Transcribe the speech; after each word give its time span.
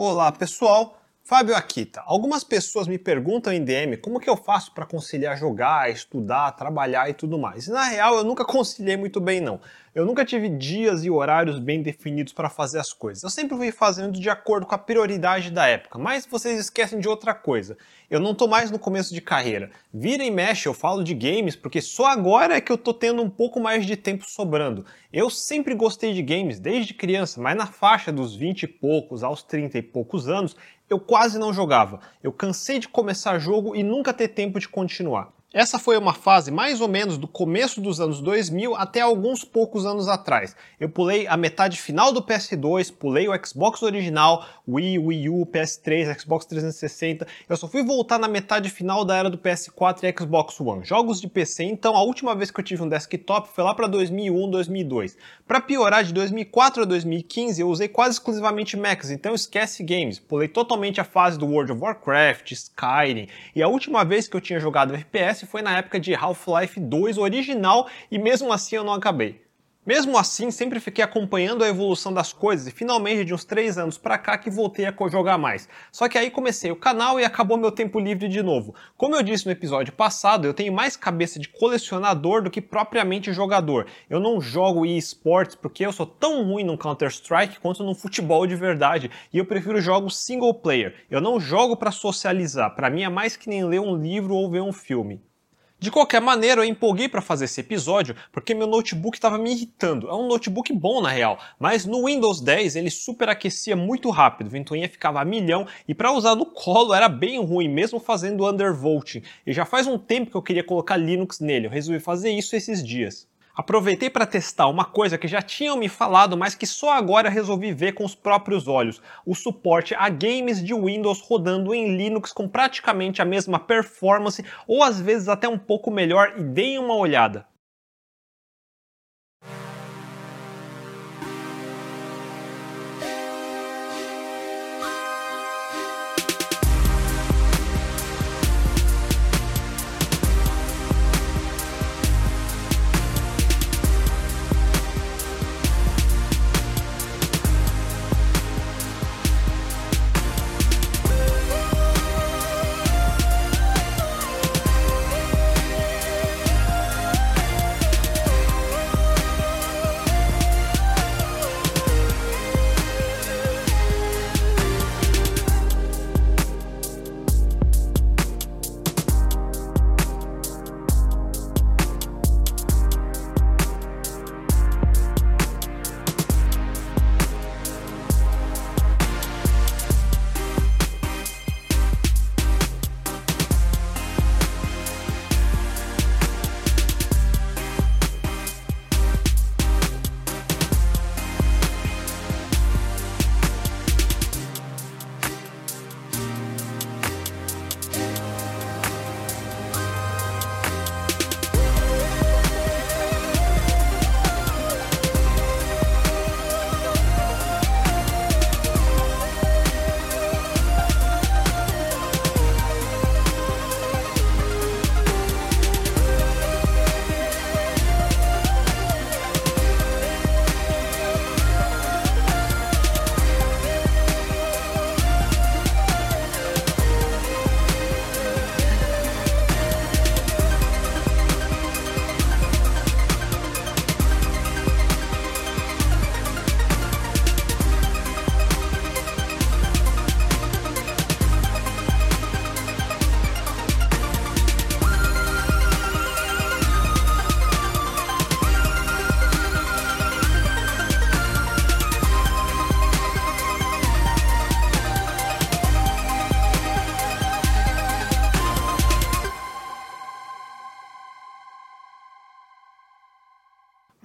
Olá 0.00 0.30
pessoal, 0.30 0.97
Fábio 1.28 1.54
Akita. 1.54 2.02
Algumas 2.06 2.42
pessoas 2.42 2.88
me 2.88 2.96
perguntam 2.96 3.52
em 3.52 3.62
DM 3.62 3.98
como 3.98 4.18
que 4.18 4.30
eu 4.30 4.34
faço 4.34 4.72
para 4.72 4.86
conciliar 4.86 5.36
jogar, 5.36 5.90
estudar, 5.90 6.52
trabalhar 6.52 7.10
e 7.10 7.12
tudo 7.12 7.38
mais. 7.38 7.66
E, 7.66 7.70
na 7.70 7.84
real, 7.84 8.16
eu 8.16 8.24
nunca 8.24 8.46
conciliei 8.46 8.96
muito 8.96 9.20
bem 9.20 9.38
não. 9.38 9.60
Eu 9.94 10.06
nunca 10.06 10.24
tive 10.24 10.48
dias 10.48 11.04
e 11.04 11.10
horários 11.10 11.58
bem 11.58 11.82
definidos 11.82 12.32
para 12.32 12.48
fazer 12.48 12.78
as 12.78 12.92
coisas. 12.92 13.22
Eu 13.22 13.28
sempre 13.28 13.56
fui 13.56 13.72
fazendo 13.72 14.18
de 14.18 14.30
acordo 14.30 14.64
com 14.64 14.74
a 14.74 14.78
prioridade 14.78 15.50
da 15.50 15.66
época, 15.66 15.98
mas 15.98 16.24
vocês 16.24 16.58
esquecem 16.58 17.00
de 17.00 17.08
outra 17.08 17.34
coisa. 17.34 17.76
Eu 18.08 18.20
não 18.20 18.34
tô 18.34 18.46
mais 18.46 18.70
no 18.70 18.78
começo 18.78 19.12
de 19.12 19.20
carreira. 19.20 19.70
Vira 19.92 20.24
e 20.24 20.30
mexe, 20.30 20.68
eu 20.68 20.72
falo 20.72 21.02
de 21.02 21.14
games 21.14 21.56
porque 21.56 21.82
só 21.82 22.06
agora 22.06 22.56
é 22.56 22.60
que 22.60 22.70
eu 22.70 22.78
tô 22.78 22.94
tendo 22.94 23.20
um 23.20 23.28
pouco 23.28 23.60
mais 23.60 23.84
de 23.84 23.96
tempo 23.96 24.24
sobrando. 24.24 24.86
Eu 25.12 25.28
sempre 25.28 25.74
gostei 25.74 26.14
de 26.14 26.22
games 26.22 26.60
desde 26.60 26.94
criança, 26.94 27.40
mas 27.40 27.56
na 27.56 27.66
faixa 27.66 28.12
dos 28.12 28.36
20 28.36 28.62
e 28.62 28.66
poucos 28.68 29.24
aos 29.24 29.42
30 29.42 29.78
e 29.78 29.82
poucos 29.82 30.28
anos, 30.28 30.54
eu 30.88 30.98
quase 30.98 31.38
não 31.38 31.52
jogava. 31.52 32.00
Eu 32.22 32.32
cansei 32.32 32.78
de 32.78 32.88
começar 32.88 33.38
jogo 33.38 33.74
e 33.76 33.82
nunca 33.82 34.12
ter 34.12 34.28
tempo 34.28 34.58
de 34.58 34.68
continuar. 34.68 35.32
Essa 35.50 35.78
foi 35.78 35.96
uma 35.96 36.12
fase 36.12 36.50
mais 36.50 36.78
ou 36.78 36.88
menos 36.88 37.16
do 37.16 37.26
começo 37.26 37.80
dos 37.80 38.02
anos 38.02 38.20
2000 38.20 38.74
até 38.74 39.00
alguns 39.00 39.44
poucos 39.44 39.86
anos 39.86 40.06
atrás. 40.06 40.54
Eu 40.78 40.90
pulei 40.90 41.26
a 41.26 41.38
metade 41.38 41.80
final 41.80 42.12
do 42.12 42.20
PS2, 42.20 42.92
pulei 42.92 43.30
o 43.30 43.46
Xbox 43.46 43.82
original, 43.82 44.44
Wii, 44.68 44.98
Wii 44.98 45.30
U, 45.30 45.46
PS3, 45.46 46.20
Xbox 46.20 46.44
360. 46.44 47.26
Eu 47.48 47.56
só 47.56 47.66
fui 47.66 47.82
voltar 47.82 48.18
na 48.18 48.28
metade 48.28 48.68
final 48.68 49.06
da 49.06 49.16
era 49.16 49.30
do 49.30 49.38
PS4 49.38 50.00
e 50.02 50.14
Xbox 50.14 50.60
One. 50.60 50.84
Jogos 50.84 51.18
de 51.18 51.26
PC, 51.26 51.64
então 51.64 51.96
a 51.96 52.02
última 52.02 52.34
vez 52.34 52.50
que 52.50 52.60
eu 52.60 52.64
tive 52.64 52.82
um 52.82 52.88
desktop 52.88 53.48
foi 53.48 53.64
lá 53.64 53.74
para 53.74 53.86
2001, 53.86 54.50
2002. 54.50 55.16
Para 55.46 55.62
piorar, 55.62 56.04
de 56.04 56.12
2004 56.12 56.82
a 56.82 56.84
2015 56.84 57.62
eu 57.62 57.70
usei 57.70 57.88
quase 57.88 58.16
exclusivamente 58.16 58.76
Macs, 58.76 59.10
então 59.10 59.34
esquece 59.34 59.82
games. 59.82 60.18
Pulei 60.18 60.46
totalmente 60.46 61.00
a 61.00 61.04
fase 61.04 61.38
do 61.38 61.46
World 61.46 61.72
of 61.72 61.80
Warcraft, 61.80 62.52
Skyrim, 62.52 63.28
e 63.56 63.62
a 63.62 63.68
última 63.68 64.04
vez 64.04 64.28
que 64.28 64.36
eu 64.36 64.42
tinha 64.42 64.60
jogado 64.60 64.94
FPS 64.94 65.37
foi 65.46 65.62
na 65.62 65.76
época 65.76 65.98
de 65.98 66.14
Half-Life 66.14 66.78
2 66.80 67.18
original 67.18 67.88
e 68.10 68.18
mesmo 68.18 68.52
assim 68.52 68.76
eu 68.76 68.84
não 68.84 68.94
acabei. 68.94 69.48
Mesmo 69.88 70.18
assim, 70.18 70.50
sempre 70.50 70.80
fiquei 70.80 71.02
acompanhando 71.02 71.64
a 71.64 71.68
evolução 71.68 72.12
das 72.12 72.30
coisas 72.30 72.66
e 72.66 72.70
finalmente 72.70 73.24
de 73.24 73.32
uns 73.32 73.42
3 73.42 73.78
anos 73.78 73.96
pra 73.96 74.18
cá 74.18 74.36
que 74.36 74.50
voltei 74.50 74.84
a 74.84 74.94
jogar 75.10 75.38
mais. 75.38 75.66
Só 75.90 76.06
que 76.10 76.18
aí 76.18 76.30
comecei 76.30 76.70
o 76.70 76.76
canal 76.76 77.18
e 77.18 77.24
acabou 77.24 77.56
meu 77.56 77.72
tempo 77.72 77.98
livre 77.98 78.28
de 78.28 78.42
novo. 78.42 78.74
Como 78.98 79.16
eu 79.16 79.22
disse 79.22 79.46
no 79.46 79.52
episódio 79.52 79.94
passado, 79.94 80.46
eu 80.46 80.52
tenho 80.52 80.74
mais 80.74 80.94
cabeça 80.94 81.38
de 81.38 81.48
colecionador 81.48 82.42
do 82.42 82.50
que 82.50 82.60
propriamente 82.60 83.32
jogador. 83.32 83.86
Eu 84.10 84.20
não 84.20 84.42
jogo 84.42 84.84
eSports 84.84 85.54
porque 85.54 85.86
eu 85.86 85.92
sou 85.92 86.04
tão 86.04 86.44
ruim 86.44 86.64
no 86.64 86.76
Counter-Strike 86.76 87.58
quanto 87.58 87.82
no 87.82 87.94
futebol 87.94 88.46
de 88.46 88.56
verdade 88.56 89.10
e 89.32 89.38
eu 89.38 89.46
prefiro 89.46 89.80
jogos 89.80 90.18
single 90.18 90.52
player. 90.52 91.06
Eu 91.10 91.22
não 91.22 91.40
jogo 91.40 91.74
para 91.74 91.90
socializar, 91.90 92.74
para 92.74 92.90
mim 92.90 93.04
é 93.04 93.08
mais 93.08 93.38
que 93.38 93.48
nem 93.48 93.64
ler 93.64 93.80
um 93.80 93.96
livro 93.96 94.34
ou 94.34 94.50
ver 94.50 94.60
um 94.60 94.70
filme. 94.70 95.26
De 95.80 95.92
qualquer 95.92 96.20
maneira, 96.20 96.60
eu 96.60 96.64
empolguei 96.64 97.08
para 97.08 97.22
fazer 97.22 97.44
esse 97.44 97.60
episódio 97.60 98.16
porque 98.32 98.52
meu 98.52 98.66
notebook 98.66 99.16
estava 99.16 99.38
me 99.38 99.52
irritando. 99.52 100.08
É 100.08 100.12
um 100.12 100.26
notebook 100.26 100.72
bom 100.72 101.00
na 101.00 101.08
real, 101.08 101.38
mas 101.56 101.86
no 101.86 102.06
Windows 102.06 102.40
10 102.40 102.74
ele 102.74 102.90
superaquecia 102.90 103.76
muito 103.76 104.10
rápido, 104.10 104.50
ventoinha 104.50 104.88
ficava 104.88 105.20
a 105.20 105.24
milhão 105.24 105.68
e 105.86 105.94
para 105.94 106.10
usar 106.10 106.34
no 106.34 106.46
colo 106.46 106.92
era 106.92 107.08
bem 107.08 107.40
ruim, 107.40 107.68
mesmo 107.68 108.00
fazendo 108.00 108.44
undervolting. 108.44 109.22
E 109.46 109.52
já 109.52 109.64
faz 109.64 109.86
um 109.86 109.96
tempo 109.96 110.32
que 110.32 110.36
eu 110.36 110.42
queria 110.42 110.64
colocar 110.64 110.96
Linux 110.96 111.38
nele, 111.38 111.66
eu 111.66 111.70
resolvi 111.70 112.00
fazer 112.00 112.30
isso 112.32 112.56
esses 112.56 112.84
dias. 112.84 113.28
Aproveitei 113.58 114.08
para 114.08 114.24
testar 114.24 114.68
uma 114.68 114.84
coisa 114.84 115.18
que 115.18 115.26
já 115.26 115.42
tinham 115.42 115.76
me 115.76 115.88
falado, 115.88 116.36
mas 116.36 116.54
que 116.54 116.64
só 116.64 116.92
agora 116.92 117.28
resolvi 117.28 117.72
ver 117.72 117.90
com 117.90 118.04
os 118.04 118.14
próprios 118.14 118.68
olhos: 118.68 119.02
o 119.26 119.34
suporte 119.34 119.96
a 119.96 120.08
games 120.08 120.62
de 120.62 120.72
Windows 120.72 121.20
rodando 121.20 121.74
em 121.74 121.96
Linux 121.96 122.32
com 122.32 122.48
praticamente 122.48 123.20
a 123.20 123.24
mesma 123.24 123.58
performance 123.58 124.44
ou 124.64 124.80
às 124.80 125.00
vezes 125.00 125.26
até 125.26 125.48
um 125.48 125.58
pouco 125.58 125.90
melhor 125.90 126.34
e 126.36 126.44
deem 126.44 126.78
uma 126.78 126.94
olhada. 126.94 127.48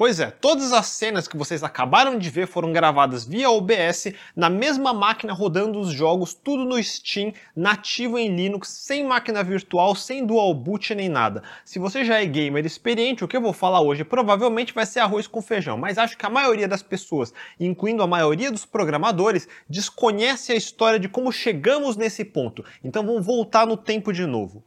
Pois 0.04 0.20
é, 0.20 0.30
todas 0.30 0.74
as 0.74 0.88
cenas 0.88 1.30
que 1.30 1.38
vocês 1.38 1.64
acabaram 1.64 2.20
de 2.20 2.30
ver 2.30 2.46
foram 2.46 2.74
gravadas 2.74 3.24
via 3.24 3.50
OBS 3.50 4.12
na 4.36 4.50
mesma 4.50 4.94
máquina 4.94 5.32
rodando 5.32 5.80
os 5.80 5.94
jogos, 5.94 6.34
tudo 6.34 6.66
no 6.66 6.84
Steam, 6.84 7.32
nativo 7.56 8.20
em 8.20 8.36
Linux, 8.36 8.68
sem 8.68 9.02
máquina 9.06 9.42
virtual, 9.42 9.96
sem 9.96 10.26
dual 10.26 10.54
boot 10.54 10.94
nem 10.94 11.08
nada. 11.08 11.42
Se 11.64 11.80
você 11.80 12.04
já 12.04 12.22
é 12.22 12.26
gamer 12.26 12.66
experiente, 12.66 13.24
o 13.24 13.30
que 13.30 13.38
eu 13.38 13.42
vou 13.42 13.54
falar 13.54 13.80
hoje 13.80 14.04
provavelmente 14.04 14.74
vai 14.74 14.86
ser 14.86 15.00
arroz 15.00 15.26
com 15.26 15.42
feijão, 15.42 15.78
mas 15.78 15.98
acho 15.98 16.18
que 16.18 16.26
a 16.26 16.30
maioria 16.30 16.68
das 16.68 16.84
pessoas, 16.84 17.34
incluindo 17.58 18.04
a 18.04 18.08
maioria 18.08 18.52
dos 18.52 18.66
programadores, 18.66 19.48
desconhece 19.70 20.52
a 20.52 20.56
história 20.56 21.00
de 21.00 21.08
como 21.08 21.32
chegamos 21.32 21.96
nesse 21.96 22.26
ponto. 22.26 22.66
Então 22.84 23.06
vamos 23.06 23.26
voltar 23.26 23.66
no 23.66 23.78
tempo 23.78 24.12
de 24.12 24.26
novo. 24.26 24.66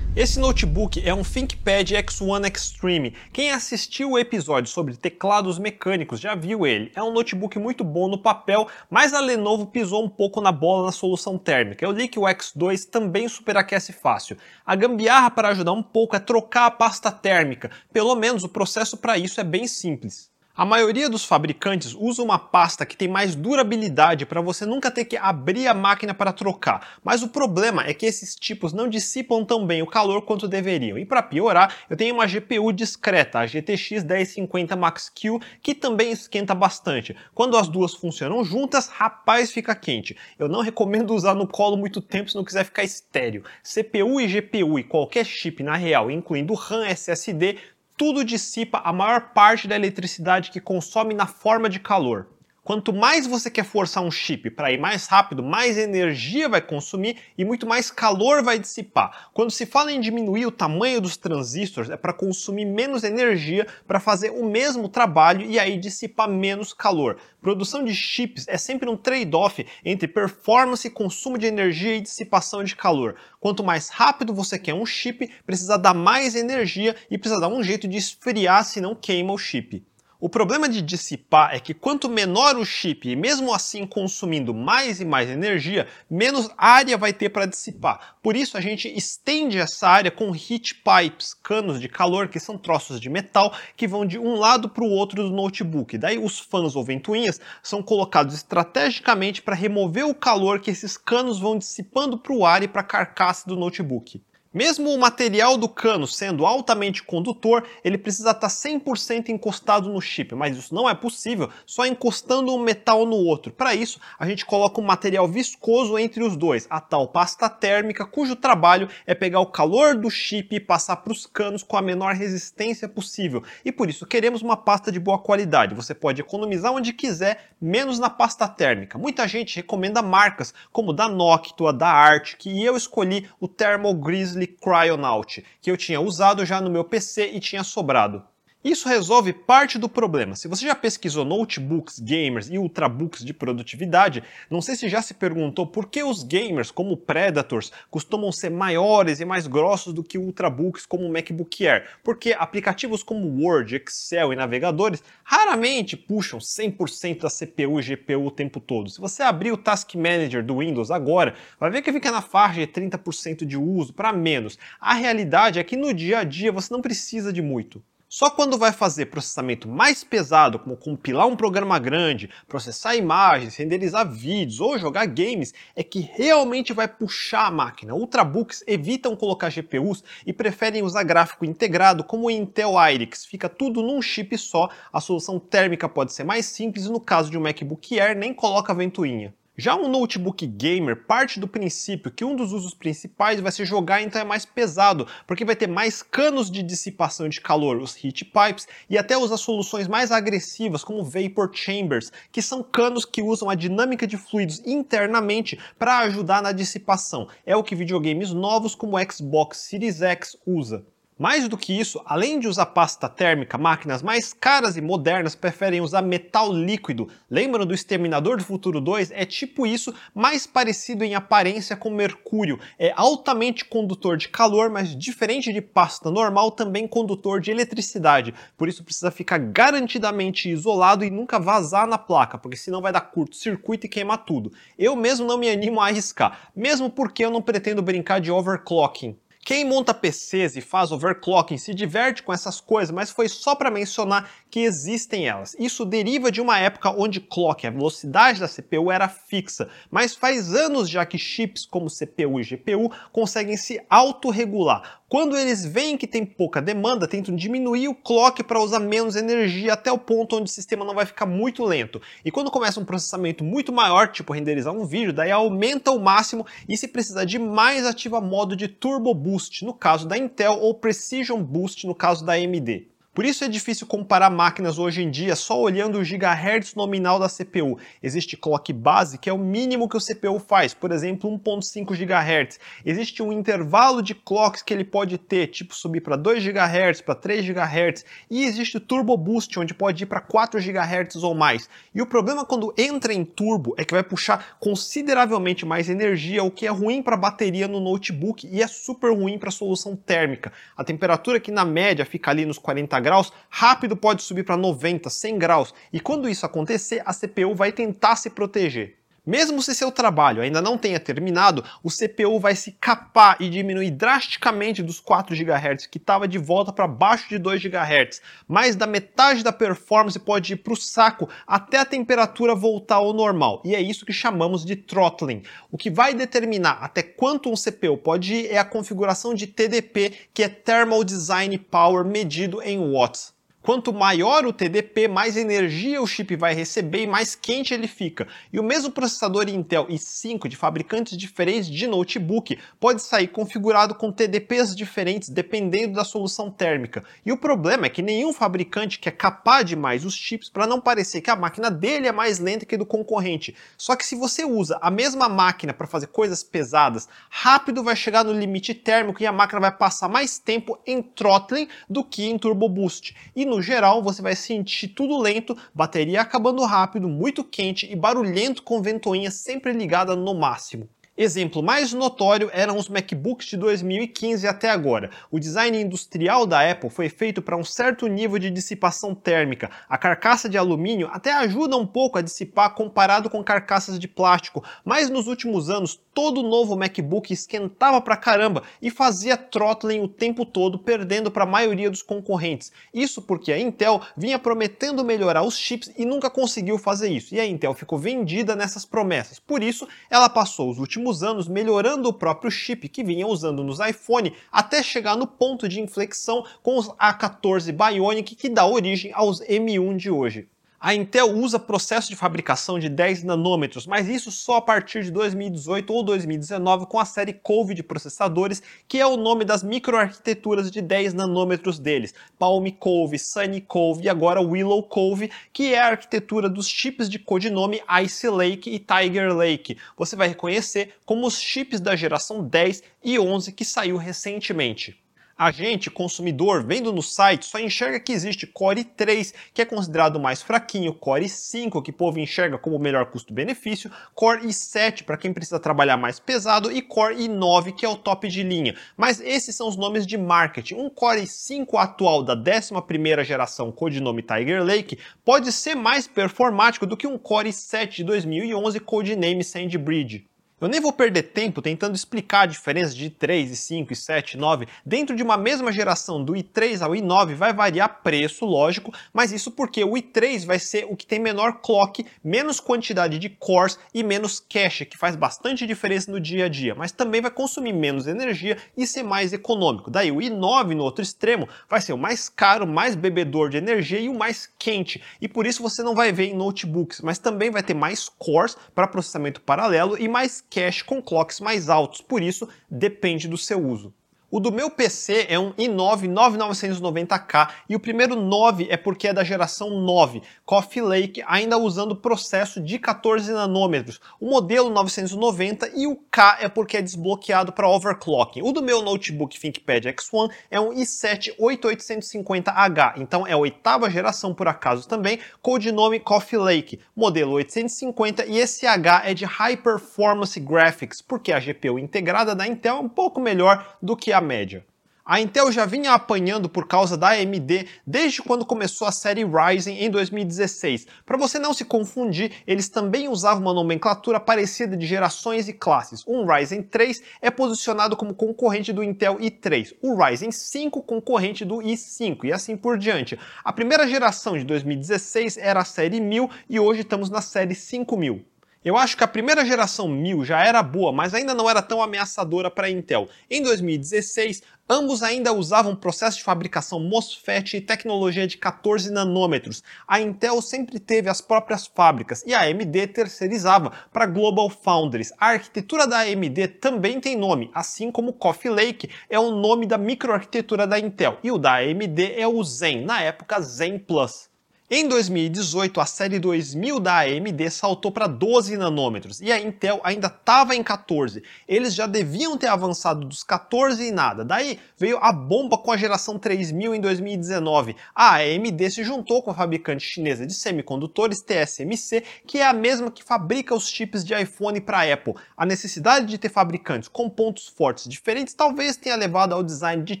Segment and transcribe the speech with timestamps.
[0.14, 3.14] Esse notebook é um ThinkPad X1 Extreme.
[3.32, 6.92] Quem assistiu o episódio sobre teclados mecânicos já viu ele.
[6.94, 10.84] É um notebook muito bom no papel, mas a Lenovo pisou um pouco na bola
[10.84, 11.82] na solução térmica.
[11.82, 14.36] Eu li que o X2 também superaquece fácil.
[14.66, 17.70] A gambiarra para ajudar um pouco é trocar a pasta térmica.
[17.90, 20.31] Pelo menos o processo para isso é bem simples.
[20.62, 25.04] A maioria dos fabricantes usa uma pasta que tem mais durabilidade para você nunca ter
[25.06, 29.44] que abrir a máquina para trocar, mas o problema é que esses tipos não dissipam
[29.44, 30.96] tão bem o calor quanto deveriam.
[30.96, 36.54] E para piorar, eu tenho uma GPU discreta, a GTX 1050 Max-Q, que também esquenta
[36.54, 37.16] bastante.
[37.34, 40.16] Quando as duas funcionam juntas, rapaz, fica quente.
[40.38, 43.42] Eu não recomendo usar no colo muito tempo se não quiser ficar estéreo.
[43.64, 47.58] CPU e GPU e qualquer chip na real, incluindo RAM, SSD,
[47.96, 52.28] tudo dissipa a maior parte da eletricidade que consome na forma de calor.
[52.64, 57.16] Quanto mais você quer forçar um chip para ir mais rápido, mais energia vai consumir
[57.36, 59.30] e muito mais calor vai dissipar.
[59.34, 63.98] Quando se fala em diminuir o tamanho dos transistores, é para consumir menos energia para
[63.98, 67.18] fazer o mesmo trabalho e aí dissipar menos calor.
[67.40, 72.76] Produção de chips é sempre um trade-off entre performance, consumo de energia e dissipação de
[72.76, 73.16] calor.
[73.40, 77.60] Quanto mais rápido você quer um chip, precisa dar mais energia e precisa dar um
[77.60, 79.84] jeito de esfriar se não queima o chip.
[80.24, 85.00] O problema de dissipar é que quanto menor o chip e mesmo assim consumindo mais
[85.00, 88.14] e mais energia, menos área vai ter para dissipar.
[88.22, 92.56] Por isso a gente estende essa área com heat pipes, canos de calor que são
[92.56, 95.98] troços de metal que vão de um lado para o outro do notebook.
[95.98, 101.40] Daí os fãs ou ventoinhas são colocados estrategicamente para remover o calor que esses canos
[101.40, 104.22] vão dissipando para o ar e para a carcaça do notebook.
[104.54, 110.34] Mesmo o material do cano sendo altamente condutor, ele precisa estar 100% encostado no chip,
[110.34, 113.50] mas isso não é possível só encostando um metal no outro.
[113.50, 118.04] Para isso, a gente coloca um material viscoso entre os dois, a tal pasta térmica,
[118.04, 121.82] cujo trabalho é pegar o calor do chip e passar para os canos com a
[121.82, 123.42] menor resistência possível.
[123.64, 125.74] E por isso queremos uma pasta de boa qualidade.
[125.74, 128.98] Você pode economizar onde quiser, menos na pasta térmica.
[128.98, 134.41] Muita gente recomenda marcas como da Noctua, da Arctic, e eu escolhi o Thermal Grizzly
[134.46, 138.22] Cryonaut, que eu tinha usado já no meu PC e tinha sobrado.
[138.64, 140.36] Isso resolve parte do problema.
[140.36, 145.14] Se você já pesquisou notebooks, gamers e ultrabooks de produtividade, não sei se já se
[145.14, 150.16] perguntou por que os gamers, como Predators, costumam ser maiores e mais grossos do que
[150.16, 151.88] ultrabooks como o MacBook Air.
[152.04, 158.30] Porque aplicativos como Word, Excel e navegadores raramente puxam 100% da CPU e GPU o
[158.30, 158.88] tempo todo.
[158.90, 162.60] Se você abrir o Task Manager do Windows agora, vai ver que fica na faixa
[162.60, 164.56] de 30% de uso para menos.
[164.80, 167.82] A realidade é que no dia a dia você não precisa de muito.
[168.14, 174.06] Só quando vai fazer processamento mais pesado, como compilar um programa grande, processar imagens, renderizar
[174.06, 177.94] vídeos ou jogar games, é que realmente vai puxar a máquina.
[177.94, 183.24] Ultrabooks evitam colocar GPUs e preferem usar gráfico integrado como o Intel Iris.
[183.24, 187.30] Fica tudo num chip só, a solução térmica pode ser mais simples e no caso
[187.30, 189.32] de um MacBook Air nem coloca ventoinha.
[189.54, 194.00] Já um notebook gamer parte do princípio que um dos usos principais vai ser jogar,
[194.00, 198.24] então é mais pesado, porque vai ter mais canos de dissipação de calor, os heat
[198.24, 203.50] pipes, e até usa soluções mais agressivas, como vapor chambers, que são canos que usam
[203.50, 207.28] a dinâmica de fluidos internamente para ajudar na dissipação.
[207.44, 210.86] É o que videogames novos como o Xbox Series X usa.
[211.18, 215.82] Mais do que isso, além de usar pasta térmica, máquinas mais caras e modernas preferem
[215.82, 217.06] usar metal líquido.
[217.30, 219.10] Lembram do Exterminador do Futuro 2?
[219.10, 222.58] É tipo isso, mais parecido em aparência com mercúrio.
[222.78, 228.34] É altamente condutor de calor, mas diferente de pasta normal, também condutor de eletricidade.
[228.56, 233.02] Por isso precisa ficar garantidamente isolado e nunca vazar na placa, porque senão vai dar
[233.02, 234.50] curto-circuito e queimar tudo.
[234.78, 239.16] Eu mesmo não me animo a arriscar, mesmo porque eu não pretendo brincar de overclocking.
[239.44, 243.72] Quem monta PCs e faz overclocking se diverte com essas coisas, mas foi só para
[243.72, 245.56] mencionar que existem elas.
[245.58, 250.54] Isso deriva de uma época onde clock, a velocidade da CPU era fixa, mas faz
[250.54, 255.00] anos já que chips como CPU e GPU conseguem se autorregular.
[255.08, 259.72] Quando eles veem que tem pouca demanda, tentam diminuir o clock para usar menos energia
[259.72, 262.00] até o ponto onde o sistema não vai ficar muito lento.
[262.22, 266.46] E quando começa um processamento muito maior, tipo renderizar um vídeo, daí aumenta o máximo
[266.68, 270.74] e se precisar de mais ativa modo de Turbo Boost no caso da Intel ou
[270.74, 272.91] Precision Boost no caso da AMD.
[273.14, 277.28] Por isso é difícil comparar máquinas hoje em dia só olhando o gigahertz nominal da
[277.28, 277.78] CPU.
[278.02, 282.58] Existe clock base, que é o mínimo que o CPU faz, por exemplo, 1.5 GHz.
[282.86, 287.14] Existe um intervalo de clocks que ele pode ter, tipo subir para 2 GHz, para
[287.14, 291.68] 3 GHz, e existe o turbo boost, onde pode ir para 4 GHz ou mais.
[291.94, 296.50] E o problema quando entra em turbo é que vai puxar consideravelmente mais energia, o
[296.50, 299.94] que é ruim para a bateria no notebook e é super ruim para a solução
[299.94, 300.50] térmica.
[300.74, 305.10] A temperatura que na média fica ali nos 40 graus, rápido pode subir para 90,
[305.10, 305.74] 100 graus.
[305.92, 309.01] E quando isso acontecer, a CPU vai tentar se proteger.
[309.24, 313.92] Mesmo se seu trabalho ainda não tenha terminado, o CPU vai se capar e diminuir
[313.92, 318.20] drasticamente dos 4 GHz que estava de volta para baixo de 2 GHz.
[318.48, 323.12] Mais da metade da performance pode ir para o saco até a temperatura voltar ao
[323.12, 323.62] normal.
[323.64, 325.44] E é isso que chamamos de throttling.
[325.70, 330.14] O que vai determinar até quanto um CPU pode ir é a configuração de TDP,
[330.34, 333.31] que é Thermal Design Power medido em watts.
[333.62, 338.26] Quanto maior o TDP, mais energia o chip vai receber e mais quente ele fica.
[338.52, 344.10] E o mesmo processador Intel i5 de fabricantes diferentes de notebook pode sair configurado com
[344.10, 347.04] TDPs diferentes dependendo da solução térmica.
[347.24, 351.20] E o problema é que nenhum fabricante quer capar demais os chips para não parecer
[351.20, 353.54] que a máquina dele é mais lenta que a do concorrente.
[353.78, 358.24] Só que se você usa a mesma máquina para fazer coisas pesadas, rápido vai chegar
[358.24, 362.36] no limite térmico e a máquina vai passar mais tempo em throttling do que em
[362.36, 363.14] turbo boost.
[363.36, 368.62] E no geral você vai sentir tudo lento, bateria acabando rápido, muito quente e barulhento
[368.62, 370.88] com ventoinha sempre ligada no máximo.
[371.14, 375.10] Exemplo mais notório eram os MacBooks de 2015 até agora.
[375.30, 379.70] O design industrial da Apple foi feito para um certo nível de dissipação térmica.
[379.90, 384.64] A carcaça de alumínio até ajuda um pouco a dissipar comparado com carcaças de plástico,
[384.86, 390.46] mas nos últimos anos todo novo MacBook esquentava pra caramba e fazia throttling o tempo
[390.46, 392.72] todo, perdendo para a maioria dos concorrentes.
[392.92, 397.34] Isso porque a Intel vinha prometendo melhorar os chips e nunca conseguiu fazer isso.
[397.34, 399.38] E a Intel ficou vendida nessas promessas.
[399.38, 403.64] Por isso, ela passou os últimos últimos anos melhorando o próprio chip que vinha usando
[403.64, 409.12] nos iPhone até chegar no ponto de inflexão com os A14 Bionic que dá origem
[409.12, 410.48] aos M1 de hoje.
[410.84, 415.12] A Intel usa processo de fabricação de 10 nanômetros, mas isso só a partir de
[415.12, 420.72] 2018 ou 2019 com a série Cove de processadores, que é o nome das microarquiteturas
[420.72, 422.12] de 10 nanômetros deles.
[422.36, 427.20] Palm Cove, Sunny Cove e agora Willow Cove, que é a arquitetura dos chips de
[427.20, 429.78] codinome Ice Lake e Tiger Lake.
[429.96, 435.00] Você vai reconhecer como os chips da geração 10 e 11 que saiu recentemente.
[435.42, 440.20] A gente, consumidor, vendo no site, só enxerga que existe Core 3, que é considerado
[440.20, 445.16] mais fraquinho, Core 5, que o povo enxerga como o melhor custo-benefício, Core i7 para
[445.16, 448.76] quem precisa trabalhar mais pesado e Core i9, que é o top de linha.
[448.96, 450.76] Mas esses são os nomes de marketing.
[450.76, 456.96] Um Core i5 atual da 11ª geração, codinome Tiger Lake, pode ser mais performático do
[456.96, 460.30] que um Core i7 de 2011, codename Sandbridge.
[460.62, 464.36] Eu nem vou perder tempo tentando explicar a diferença de 3, e 5, e 7,
[464.36, 464.68] 9.
[464.86, 469.50] Dentro de uma mesma geração, do i3 ao i9, vai variar preço, lógico, mas isso
[469.50, 474.04] porque o i3 vai ser o que tem menor clock, menos quantidade de cores e
[474.04, 478.06] menos cache, que faz bastante diferença no dia a dia, mas também vai consumir menos
[478.06, 479.90] energia e ser mais econômico.
[479.90, 483.98] Daí o i9 no outro extremo vai ser o mais caro, mais bebedor de energia
[483.98, 485.02] e o mais quente.
[485.20, 488.56] E por isso você não vai ver em notebooks, mas também vai ter mais cores
[488.72, 493.64] para processamento paralelo e mais cache com clocks mais altos, por isso depende do seu
[493.64, 493.94] uso.
[494.34, 499.12] O do meu PC é um i9 9990K e o primeiro 9 é porque é
[499.12, 504.00] da geração 9, Coffee Lake, ainda usando processo de 14 nanômetros.
[504.18, 508.40] O modelo 990 e o K é porque é desbloqueado para overclocking.
[508.40, 514.32] O do meu notebook ThinkPad X1 é um i7 8850H, então é a oitava geração
[514.32, 520.40] por acaso também, codinome Coffee Lake, modelo 850 e esse H é de High Performance
[520.40, 524.64] Graphics, porque a GPU integrada da Intel é um pouco melhor do que a média.
[525.04, 529.82] A Intel já vinha apanhando por causa da AMD desde quando começou a série Ryzen
[529.82, 530.86] em 2016.
[531.04, 536.04] Para você não se confundir, eles também usavam uma nomenclatura parecida de gerações e classes.
[536.06, 541.56] Um Ryzen 3 é posicionado como concorrente do Intel i3, o Ryzen 5 concorrente do
[541.56, 543.18] i5 e assim por diante.
[543.42, 548.31] A primeira geração de 2016 era a série 1000 e hoje estamos na série 5000.
[548.64, 551.82] Eu acho que a primeira geração 1000 já era boa, mas ainda não era tão
[551.82, 553.08] ameaçadora para a Intel.
[553.28, 554.40] Em 2016,
[554.70, 559.64] ambos ainda usavam processo de fabricação MOSFET e tecnologia de 14 nanômetros.
[559.86, 565.12] A Intel sempre teve as próprias fábricas e a AMD terceirizava para Global Foundries.
[565.18, 569.76] A arquitetura da AMD também tem nome, assim como Coffee Lake é o nome da
[569.76, 574.31] microarquitetura da Intel e o da AMD é o Zen, na época Zen Plus.
[574.74, 580.06] Em 2018, a série 2000 da AMD saltou para 12 nanômetros e a Intel ainda
[580.06, 581.22] estava em 14.
[581.46, 584.24] Eles já deviam ter avançado dos 14 e nada.
[584.24, 587.76] Daí veio a bomba com a geração 3000 em 2019.
[587.94, 592.90] A AMD se juntou com a fabricante chinesa de semicondutores TSMC, que é a mesma
[592.90, 595.12] que fabrica os chips de iPhone para Apple.
[595.36, 600.00] A necessidade de ter fabricantes com pontos fortes diferentes talvez tenha levado ao design de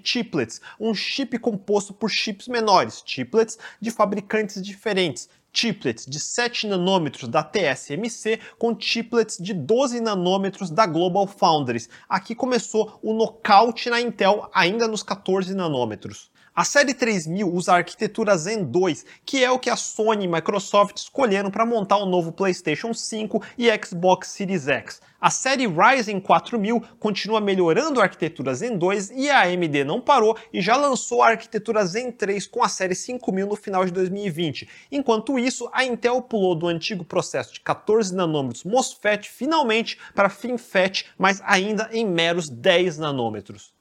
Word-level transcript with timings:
chiplets, 0.02 0.62
um 0.80 0.94
chip 0.94 1.38
composto 1.38 1.92
por 1.92 2.08
chips 2.08 2.48
menores, 2.48 3.02
chiplets 3.04 3.58
de 3.78 3.90
fabricantes 3.90 4.61
diferentes, 4.62 5.28
chiplets 5.52 6.06
de 6.06 6.18
7 6.18 6.66
nanômetros 6.66 7.28
da 7.28 7.42
TSMC 7.42 8.40
com 8.58 8.74
chiplets 8.78 9.36
de 9.38 9.52
12 9.52 10.00
nanômetros 10.00 10.70
da 10.70 10.86
Global 10.86 11.26
Foundries. 11.26 11.88
Aqui 12.08 12.34
começou 12.34 12.98
o 13.02 13.12
nocaute 13.12 13.90
na 13.90 14.00
Intel 14.00 14.48
ainda 14.54 14.88
nos 14.88 15.02
14 15.02 15.54
nanômetros. 15.54 16.30
A 16.54 16.64
série 16.64 16.92
3000 16.92 17.50
usa 17.50 17.72
a 17.72 17.76
arquitetura 17.76 18.36
Zen 18.36 18.64
2, 18.64 19.06
que 19.24 19.42
é 19.42 19.50
o 19.50 19.58
que 19.58 19.70
a 19.70 19.76
Sony 19.76 20.24
e 20.24 20.28
Microsoft 20.28 20.98
escolheram 20.98 21.50
para 21.50 21.64
montar 21.64 21.96
o 21.96 22.04
novo 22.04 22.30
PlayStation 22.30 22.92
5 22.92 23.42
e 23.56 23.70
Xbox 23.82 24.28
Series 24.28 24.68
X. 24.68 25.00
A 25.22 25.30
série 25.30 25.68
Ryzen 25.68 26.18
4000 26.18 26.82
continua 26.98 27.40
melhorando 27.40 28.00
a 28.00 28.02
arquitetura 28.02 28.52
Zen 28.52 28.76
2 28.76 29.10
e 29.12 29.30
a 29.30 29.42
AMD 29.42 29.84
não 29.84 30.00
parou 30.00 30.36
e 30.52 30.60
já 30.60 30.74
lançou 30.74 31.22
a 31.22 31.28
arquitetura 31.28 31.86
Zen 31.86 32.10
3 32.10 32.44
com 32.48 32.60
a 32.60 32.68
série 32.68 32.96
5000 32.96 33.46
no 33.46 33.54
final 33.54 33.84
de 33.84 33.92
2020. 33.92 34.68
Enquanto 34.90 35.38
isso, 35.38 35.70
a 35.72 35.84
Intel 35.84 36.20
pulou 36.22 36.56
do 36.56 36.66
antigo 36.66 37.04
processo 37.04 37.54
de 37.54 37.60
14 37.60 38.12
nanômetros 38.12 38.64
MOSFET 38.64 39.30
finalmente 39.30 39.96
para 40.12 40.28
FinFET, 40.28 41.06
mas 41.16 41.40
ainda 41.44 41.88
em 41.92 42.04
meros 42.04 42.48
10 42.48 42.98
nanômetros. 42.98 43.72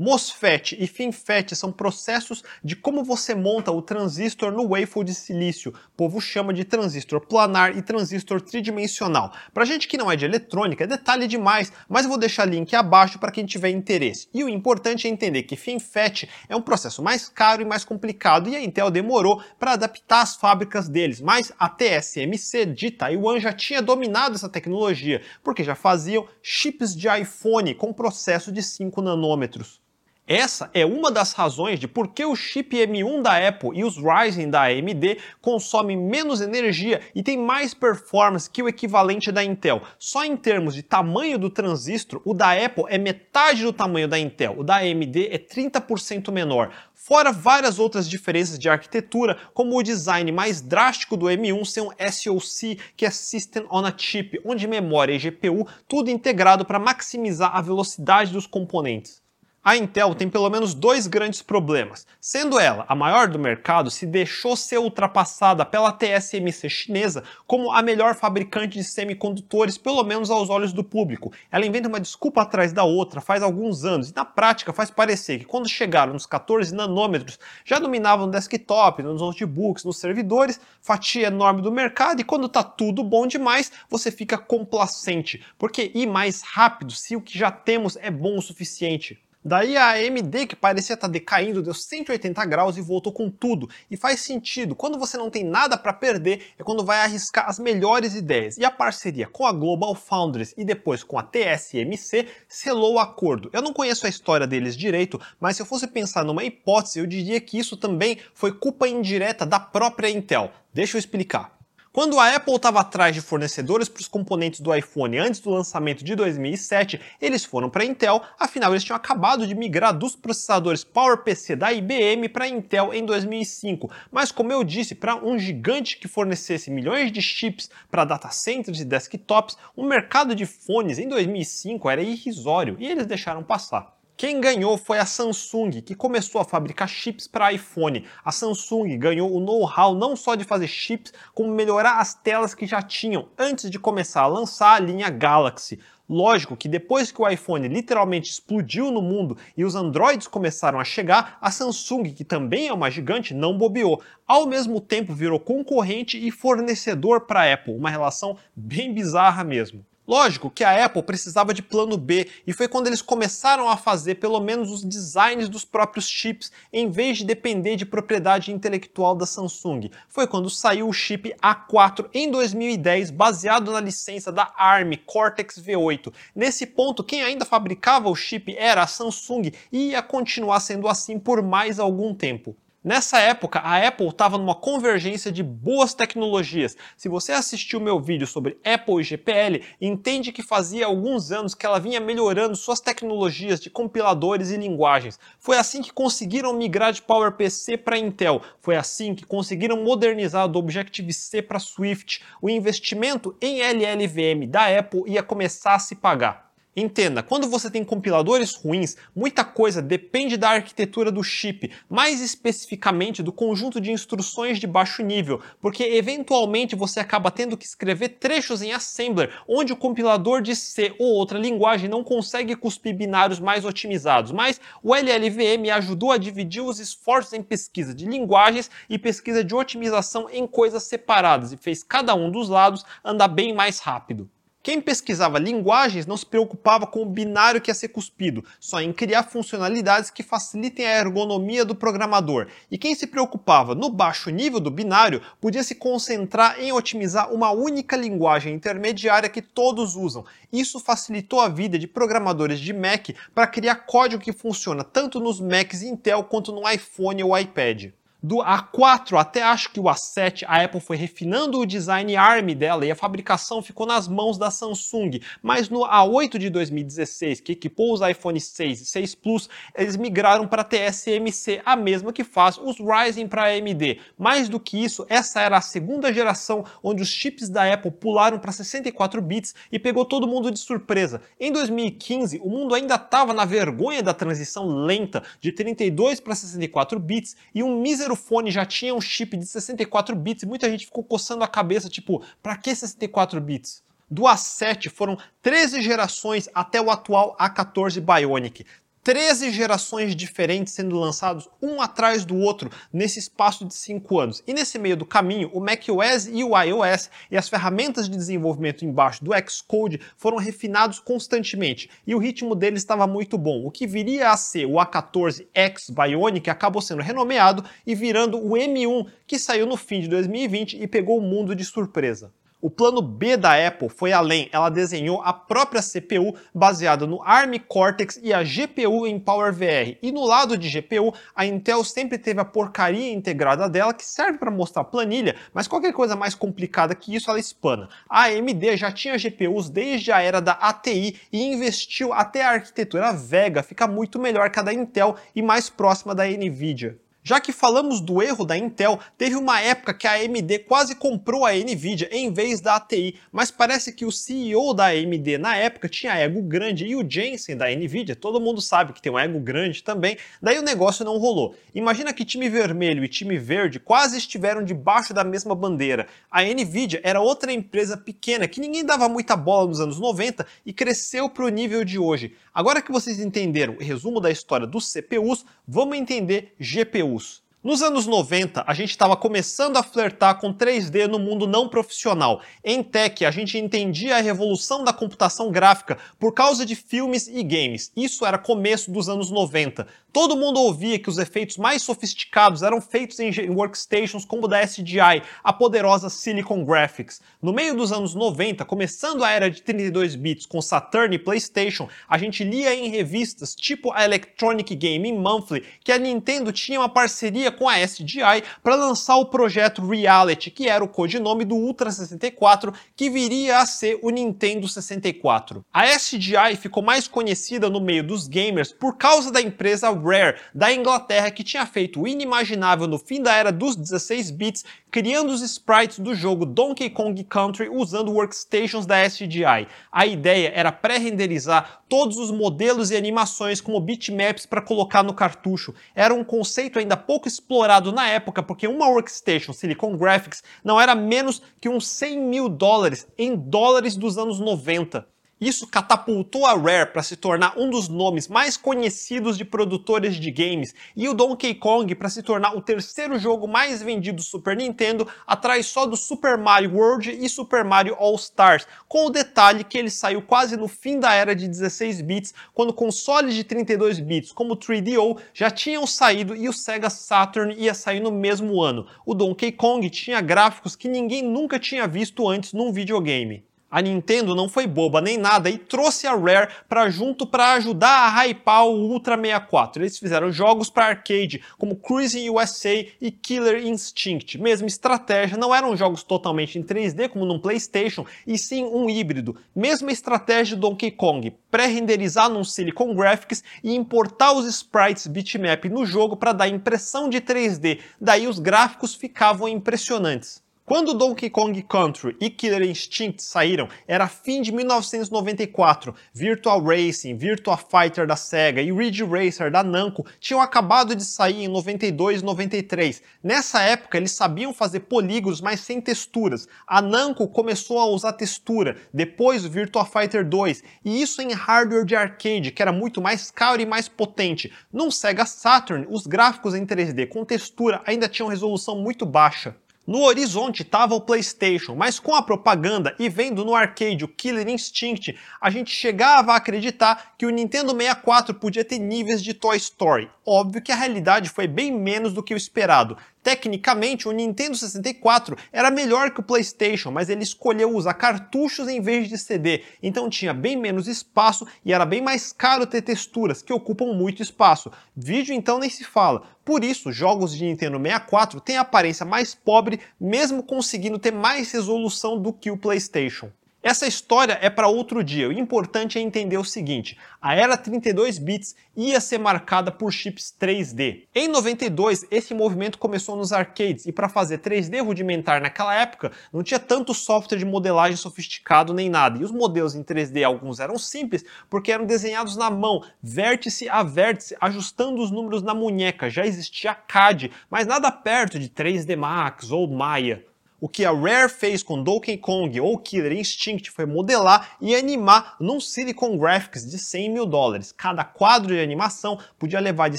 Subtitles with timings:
[0.00, 5.72] MOSFET e FinFET são processos de como você monta o transistor no wafer de silício.
[5.72, 9.32] O povo chama de transistor planar e transistor tridimensional.
[9.52, 12.76] Para gente que não é de eletrônica, é detalhe demais, mas eu vou deixar link
[12.76, 14.28] abaixo para quem tiver interesse.
[14.32, 18.48] E o importante é entender que FinFET é um processo mais caro e mais complicado
[18.48, 23.52] e a Intel demorou para adaptar as fábricas deles, mas a TSMC de Taiwan já
[23.52, 29.87] tinha dominado essa tecnologia, porque já faziam chips de iPhone com processo de 5 nanômetros.
[30.30, 33.96] Essa é uma das razões de por que o chip M1 da Apple e os
[33.96, 39.80] Ryzen da AMD consomem menos energia e têm mais performance que o equivalente da Intel.
[39.98, 44.18] Só em termos de tamanho do transistor, o da Apple é metade do tamanho da
[44.18, 46.74] Intel, o da AMD é 30% menor.
[46.92, 51.90] Fora várias outras diferenças de arquitetura, como o design mais drástico do M1 ser um
[51.90, 57.56] SoC, que é System on a Chip, onde memória e GPU tudo integrado para maximizar
[57.56, 59.26] a velocidade dos componentes.
[59.64, 62.06] A Intel tem pelo menos dois grandes problemas.
[62.20, 67.82] Sendo ela a maior do mercado, se deixou ser ultrapassada pela TSMC chinesa como a
[67.82, 71.32] melhor fabricante de semicondutores, pelo menos aos olhos do público.
[71.50, 75.40] Ela inventa uma desculpa atrás da outra faz alguns anos e na prática faz parecer
[75.40, 81.26] que quando chegaram nos 14 nanômetros já dominavam no desktop, nos notebooks, nos servidores, fatia
[81.26, 86.42] enorme do mercado e quando tá tudo bom demais, você fica complacente, porque ir mais
[86.42, 89.20] rápido se o que já temos é bom o suficiente.
[89.44, 93.68] Daí a AMD, que parecia estar tá decaindo, deu 180 graus e voltou com tudo.
[93.90, 97.58] E faz sentido, quando você não tem nada para perder, é quando vai arriscar as
[97.58, 98.56] melhores ideias.
[98.58, 103.48] E a parceria com a Global Foundries e depois com a TSMC selou o acordo.
[103.52, 107.06] Eu não conheço a história deles direito, mas se eu fosse pensar numa hipótese, eu
[107.06, 110.50] diria que isso também foi culpa indireta da própria Intel.
[110.72, 111.57] Deixa eu explicar.
[111.98, 116.04] Quando a Apple estava atrás de fornecedores para os componentes do iPhone antes do lançamento
[116.04, 120.84] de 2007, eles foram para a Intel, afinal eles tinham acabado de migrar dos processadores
[120.84, 123.90] PowerPC da IBM para a Intel em 2005.
[124.12, 128.78] Mas como eu disse, para um gigante que fornecesse milhões de chips para data centers
[128.78, 133.97] e desktops, o mercado de fones em 2005 era irrisório e eles deixaram passar.
[134.18, 138.04] Quem ganhou foi a Samsung, que começou a fabricar chips para iPhone.
[138.24, 142.66] A Samsung ganhou o know-how não só de fazer chips, como melhorar as telas que
[142.66, 145.78] já tinham antes de começar a lançar a linha Galaxy.
[146.08, 150.84] Lógico que depois que o iPhone literalmente explodiu no mundo e os Androids começaram a
[150.84, 154.02] chegar, a Samsung, que também é uma gigante, não bobeou.
[154.26, 159.86] Ao mesmo tempo virou concorrente e fornecedor para a Apple, uma relação bem bizarra mesmo.
[160.08, 164.14] Lógico que a Apple precisava de plano B e foi quando eles começaram a fazer
[164.14, 169.26] pelo menos os designs dos próprios chips em vez de depender de propriedade intelectual da
[169.26, 169.90] Samsung.
[170.08, 176.10] Foi quando saiu o chip A4 em 2010 baseado na licença da ARM Cortex V8.
[176.34, 181.18] Nesse ponto, quem ainda fabricava o chip era a Samsung e ia continuar sendo assim
[181.18, 182.56] por mais algum tempo.
[182.82, 186.76] Nessa época, a Apple estava numa convergência de boas tecnologias.
[186.96, 191.66] Se você assistiu meu vídeo sobre Apple e GPL, entende que fazia alguns anos que
[191.66, 195.18] ela vinha melhorando suas tecnologias de compiladores e linguagens.
[195.40, 198.40] Foi assim que conseguiram migrar de PowerPC para Intel.
[198.60, 202.22] Foi assim que conseguiram modernizar do Objective-C para Swift.
[202.40, 206.47] O investimento em LLVM da Apple ia começar a se pagar.
[206.80, 213.20] Entenda, quando você tem compiladores ruins, muita coisa depende da arquitetura do chip, mais especificamente
[213.20, 218.62] do conjunto de instruções de baixo nível, porque eventualmente você acaba tendo que escrever trechos
[218.62, 223.64] em assembler, onde o compilador de C ou outra linguagem não consegue cuspir binários mais
[223.64, 224.30] otimizados.
[224.30, 229.52] Mas o LLVM ajudou a dividir os esforços em pesquisa de linguagens e pesquisa de
[229.52, 234.30] otimização em coisas separadas e fez cada um dos lados andar bem mais rápido.
[234.68, 238.92] Quem pesquisava linguagens não se preocupava com o binário que ia ser cuspido, só em
[238.92, 242.48] criar funcionalidades que facilitem a ergonomia do programador.
[242.70, 247.50] E quem se preocupava no baixo nível do binário podia se concentrar em otimizar uma
[247.50, 250.26] única linguagem intermediária que todos usam.
[250.52, 255.40] Isso facilitou a vida de programadores de Mac para criar código que funciona tanto nos
[255.40, 257.92] Macs Intel quanto no iPhone ou iPad.
[258.20, 262.84] Do A4 até acho que o A7, a Apple foi refinando o design ARM dela
[262.84, 265.20] e a fabricação ficou nas mãos da Samsung.
[265.40, 270.48] Mas no A8 de 2016, que equipou os iPhone 6 e 6 Plus, eles migraram
[270.48, 274.00] para TSMC, a mesma que faz os Ryzen para AMD.
[274.18, 278.40] Mais do que isso, essa era a segunda geração onde os chips da Apple pularam
[278.40, 281.22] para 64 bits e pegou todo mundo de surpresa.
[281.38, 286.98] Em 2015, o mundo ainda estava na vergonha da transição lenta de 32 para 64
[286.98, 290.70] bits e um mísero primeiro fone já tinha um chip de 64 bits e muita
[290.70, 293.82] gente ficou coçando a cabeça, tipo, para que 64 bits?
[294.10, 298.64] Do A7 foram 13 gerações até o atual A14 Bionic.
[299.08, 304.42] 13 gerações diferentes sendo lançados um atrás do outro nesse espaço de 5 anos.
[304.46, 308.84] E nesse meio do caminho, o macOS e o iOS e as ferramentas de desenvolvimento
[308.84, 313.64] embaixo do Xcode foram refinados constantemente e o ritmo deles estava muito bom.
[313.64, 319.06] O que viria a ser o A14X Bionic acabou sendo renomeado e virando o M1
[319.26, 322.30] que saiu no fim de 2020 e pegou o mundo de surpresa.
[322.60, 327.56] O plano B da Apple foi além, ela desenhou a própria CPU baseada no ARM
[327.68, 329.96] Cortex e a GPU em PowerVR.
[330.02, 334.38] E no lado de GPU, a Intel sempre teve a porcaria integrada dela que serve
[334.38, 337.88] para mostrar planilha, mas qualquer coisa mais complicada que isso ela espana.
[338.08, 343.12] A AMD já tinha GPUs desde a era da ATI e investiu até a arquitetura
[343.12, 346.98] Vega ficar muito melhor que a da Intel e mais próxima da Nvidia.
[347.28, 351.44] Já que falamos do erro da Intel, teve uma época que a AMD quase comprou
[351.44, 355.90] a Nvidia em vez da ATI, mas parece que o CEO da AMD na época
[355.90, 359.38] tinha ego grande e o Jensen da Nvidia, todo mundo sabe que tem um ego
[359.40, 361.54] grande também, daí o negócio não rolou.
[361.74, 366.06] Imagina que time vermelho e time verde quase estiveram debaixo da mesma bandeira.
[366.30, 370.72] A Nvidia era outra empresa pequena que ninguém dava muita bola nos anos 90 e
[370.72, 372.34] cresceu para o nível de hoje.
[372.54, 377.17] Agora que vocês entenderam o resumo da história dos CPUs, vamos entender GPUs.
[377.18, 381.68] Temmuz Nos anos 90, a gente estava começando a flertar com 3D no mundo não
[381.68, 382.40] profissional.
[382.62, 387.42] Em tech, a gente entendia a revolução da computação gráfica por causa de filmes e
[387.42, 387.90] games.
[387.96, 389.88] Isso era começo dos anos 90.
[390.12, 395.22] Todo mundo ouvia que os efeitos mais sofisticados eram feitos em workstations como da SGI,
[395.44, 397.20] a poderosa Silicon Graphics.
[397.42, 401.88] No meio dos anos 90, começando a era de 32 bits com Saturn e PlayStation,
[402.08, 406.88] a gente lia em revistas tipo a Electronic Gaming Monthly que a Nintendo tinha uma
[406.88, 411.56] parceria parceria com a SGI para lançar o projeto Reality, que era o codinome do
[411.56, 415.64] Ultra 64, que viria a ser o Nintendo 64.
[415.72, 420.72] A SGI ficou mais conhecida no meio dos gamers por causa da empresa Rare, da
[420.72, 425.42] Inglaterra, que tinha feito o inimaginável no fim da era dos 16 bits, criando os
[425.42, 429.68] sprites do jogo Donkey Kong Country usando workstations da SGI.
[429.92, 435.74] A ideia era pré-renderizar todos os modelos e animações como bitmaps para colocar no cartucho.
[435.94, 440.94] Era um conceito ainda pouco explorado na época, porque uma workstation Silicon Graphics não era
[440.94, 445.06] menos que uns 100 mil dólares em dólares dos anos 90.
[445.40, 450.32] Isso catapultou a Rare para se tornar um dos nomes mais conhecidos de produtores de
[450.32, 454.56] games e o Donkey Kong para se tornar o terceiro jogo mais vendido do Super
[454.56, 459.62] Nintendo, atrás só do Super Mario World e Super Mario All Stars, com o detalhe
[459.62, 464.00] que ele saiu quase no fim da era de 16 bits, quando consoles de 32
[464.00, 468.60] bits como o 3DO já tinham saído e o Sega Saturn ia sair no mesmo
[468.60, 468.88] ano.
[469.06, 473.47] O Donkey Kong tinha gráficos que ninguém nunca tinha visto antes num videogame.
[473.70, 478.06] A Nintendo não foi boba nem nada e trouxe a Rare para junto para ajudar
[478.06, 479.82] a hypar o Ultra 64.
[479.82, 484.38] Eles fizeram jogos para arcade como Cruising USA e Killer Instinct.
[484.38, 489.36] Mesma estratégia, não eram jogos totalmente em 3D como no PlayStation, e sim um híbrido.
[489.54, 495.84] Mesma estratégia do Donkey Kong, pré-renderizar num Silicon Graphics e importar os sprites bitmap no
[495.84, 497.80] jogo para dar impressão de 3D.
[498.00, 500.42] Daí os gráficos ficavam impressionantes.
[500.68, 505.94] Quando Donkey Kong Country e Killer Instinct saíram, era fim de 1994.
[506.12, 511.44] Virtual Racing, Virtua Fighter da Sega e Ridge Racer da Namco tinham acabado de sair
[511.44, 513.02] em 92 e 93.
[513.24, 516.46] Nessa época, eles sabiam fazer polígonos, mas sem texturas.
[516.66, 521.86] A Namco começou a usar textura, depois o Virtua Fighter 2, e isso em hardware
[521.86, 524.52] de arcade, que era muito mais caro e mais potente.
[524.70, 529.56] No Sega Saturn, os gráficos em 3D com textura ainda tinham resolução muito baixa.
[529.88, 534.46] No horizonte estava o PlayStation, mas com a propaganda e vendo no arcade o Killer
[534.46, 539.56] Instinct, a gente chegava a acreditar que o Nintendo 64 podia ter níveis de Toy
[539.56, 540.10] Story.
[540.26, 542.98] Óbvio que a realidade foi bem menos do que o esperado.
[543.28, 548.80] Tecnicamente, o Nintendo 64 era melhor que o PlayStation, mas ele escolheu usar cartuchos em
[548.80, 553.42] vez de CD, então tinha bem menos espaço e era bem mais caro ter texturas,
[553.42, 554.72] que ocupam muito espaço.
[554.96, 556.22] Vídeo então nem se fala.
[556.42, 562.18] Por isso, jogos de Nintendo 64 têm aparência mais pobre, mesmo conseguindo ter mais resolução
[562.18, 563.30] do que o PlayStation.
[563.60, 565.28] Essa história é para outro dia.
[565.28, 570.32] O importante é entender o seguinte: a era 32 bits ia ser marcada por chips
[570.40, 571.02] 3D.
[571.12, 576.44] Em 92, esse movimento começou nos arcades e para fazer 3D rudimentar naquela época, não
[576.44, 579.18] tinha tanto software de modelagem sofisticado nem nada.
[579.18, 583.82] E os modelos em 3D alguns eram simples porque eram desenhados na mão, vértice a
[583.82, 586.08] vértice, ajustando os números na munheca.
[586.08, 590.24] Já existia CAD, mas nada perto de 3D Max ou Maya.
[590.60, 595.36] O que a Rare fez com Donkey Kong ou Killer Instinct foi modelar e animar
[595.38, 597.70] num Silicon Graphics de 100 mil dólares.
[597.70, 599.98] Cada quadro de animação podia levar de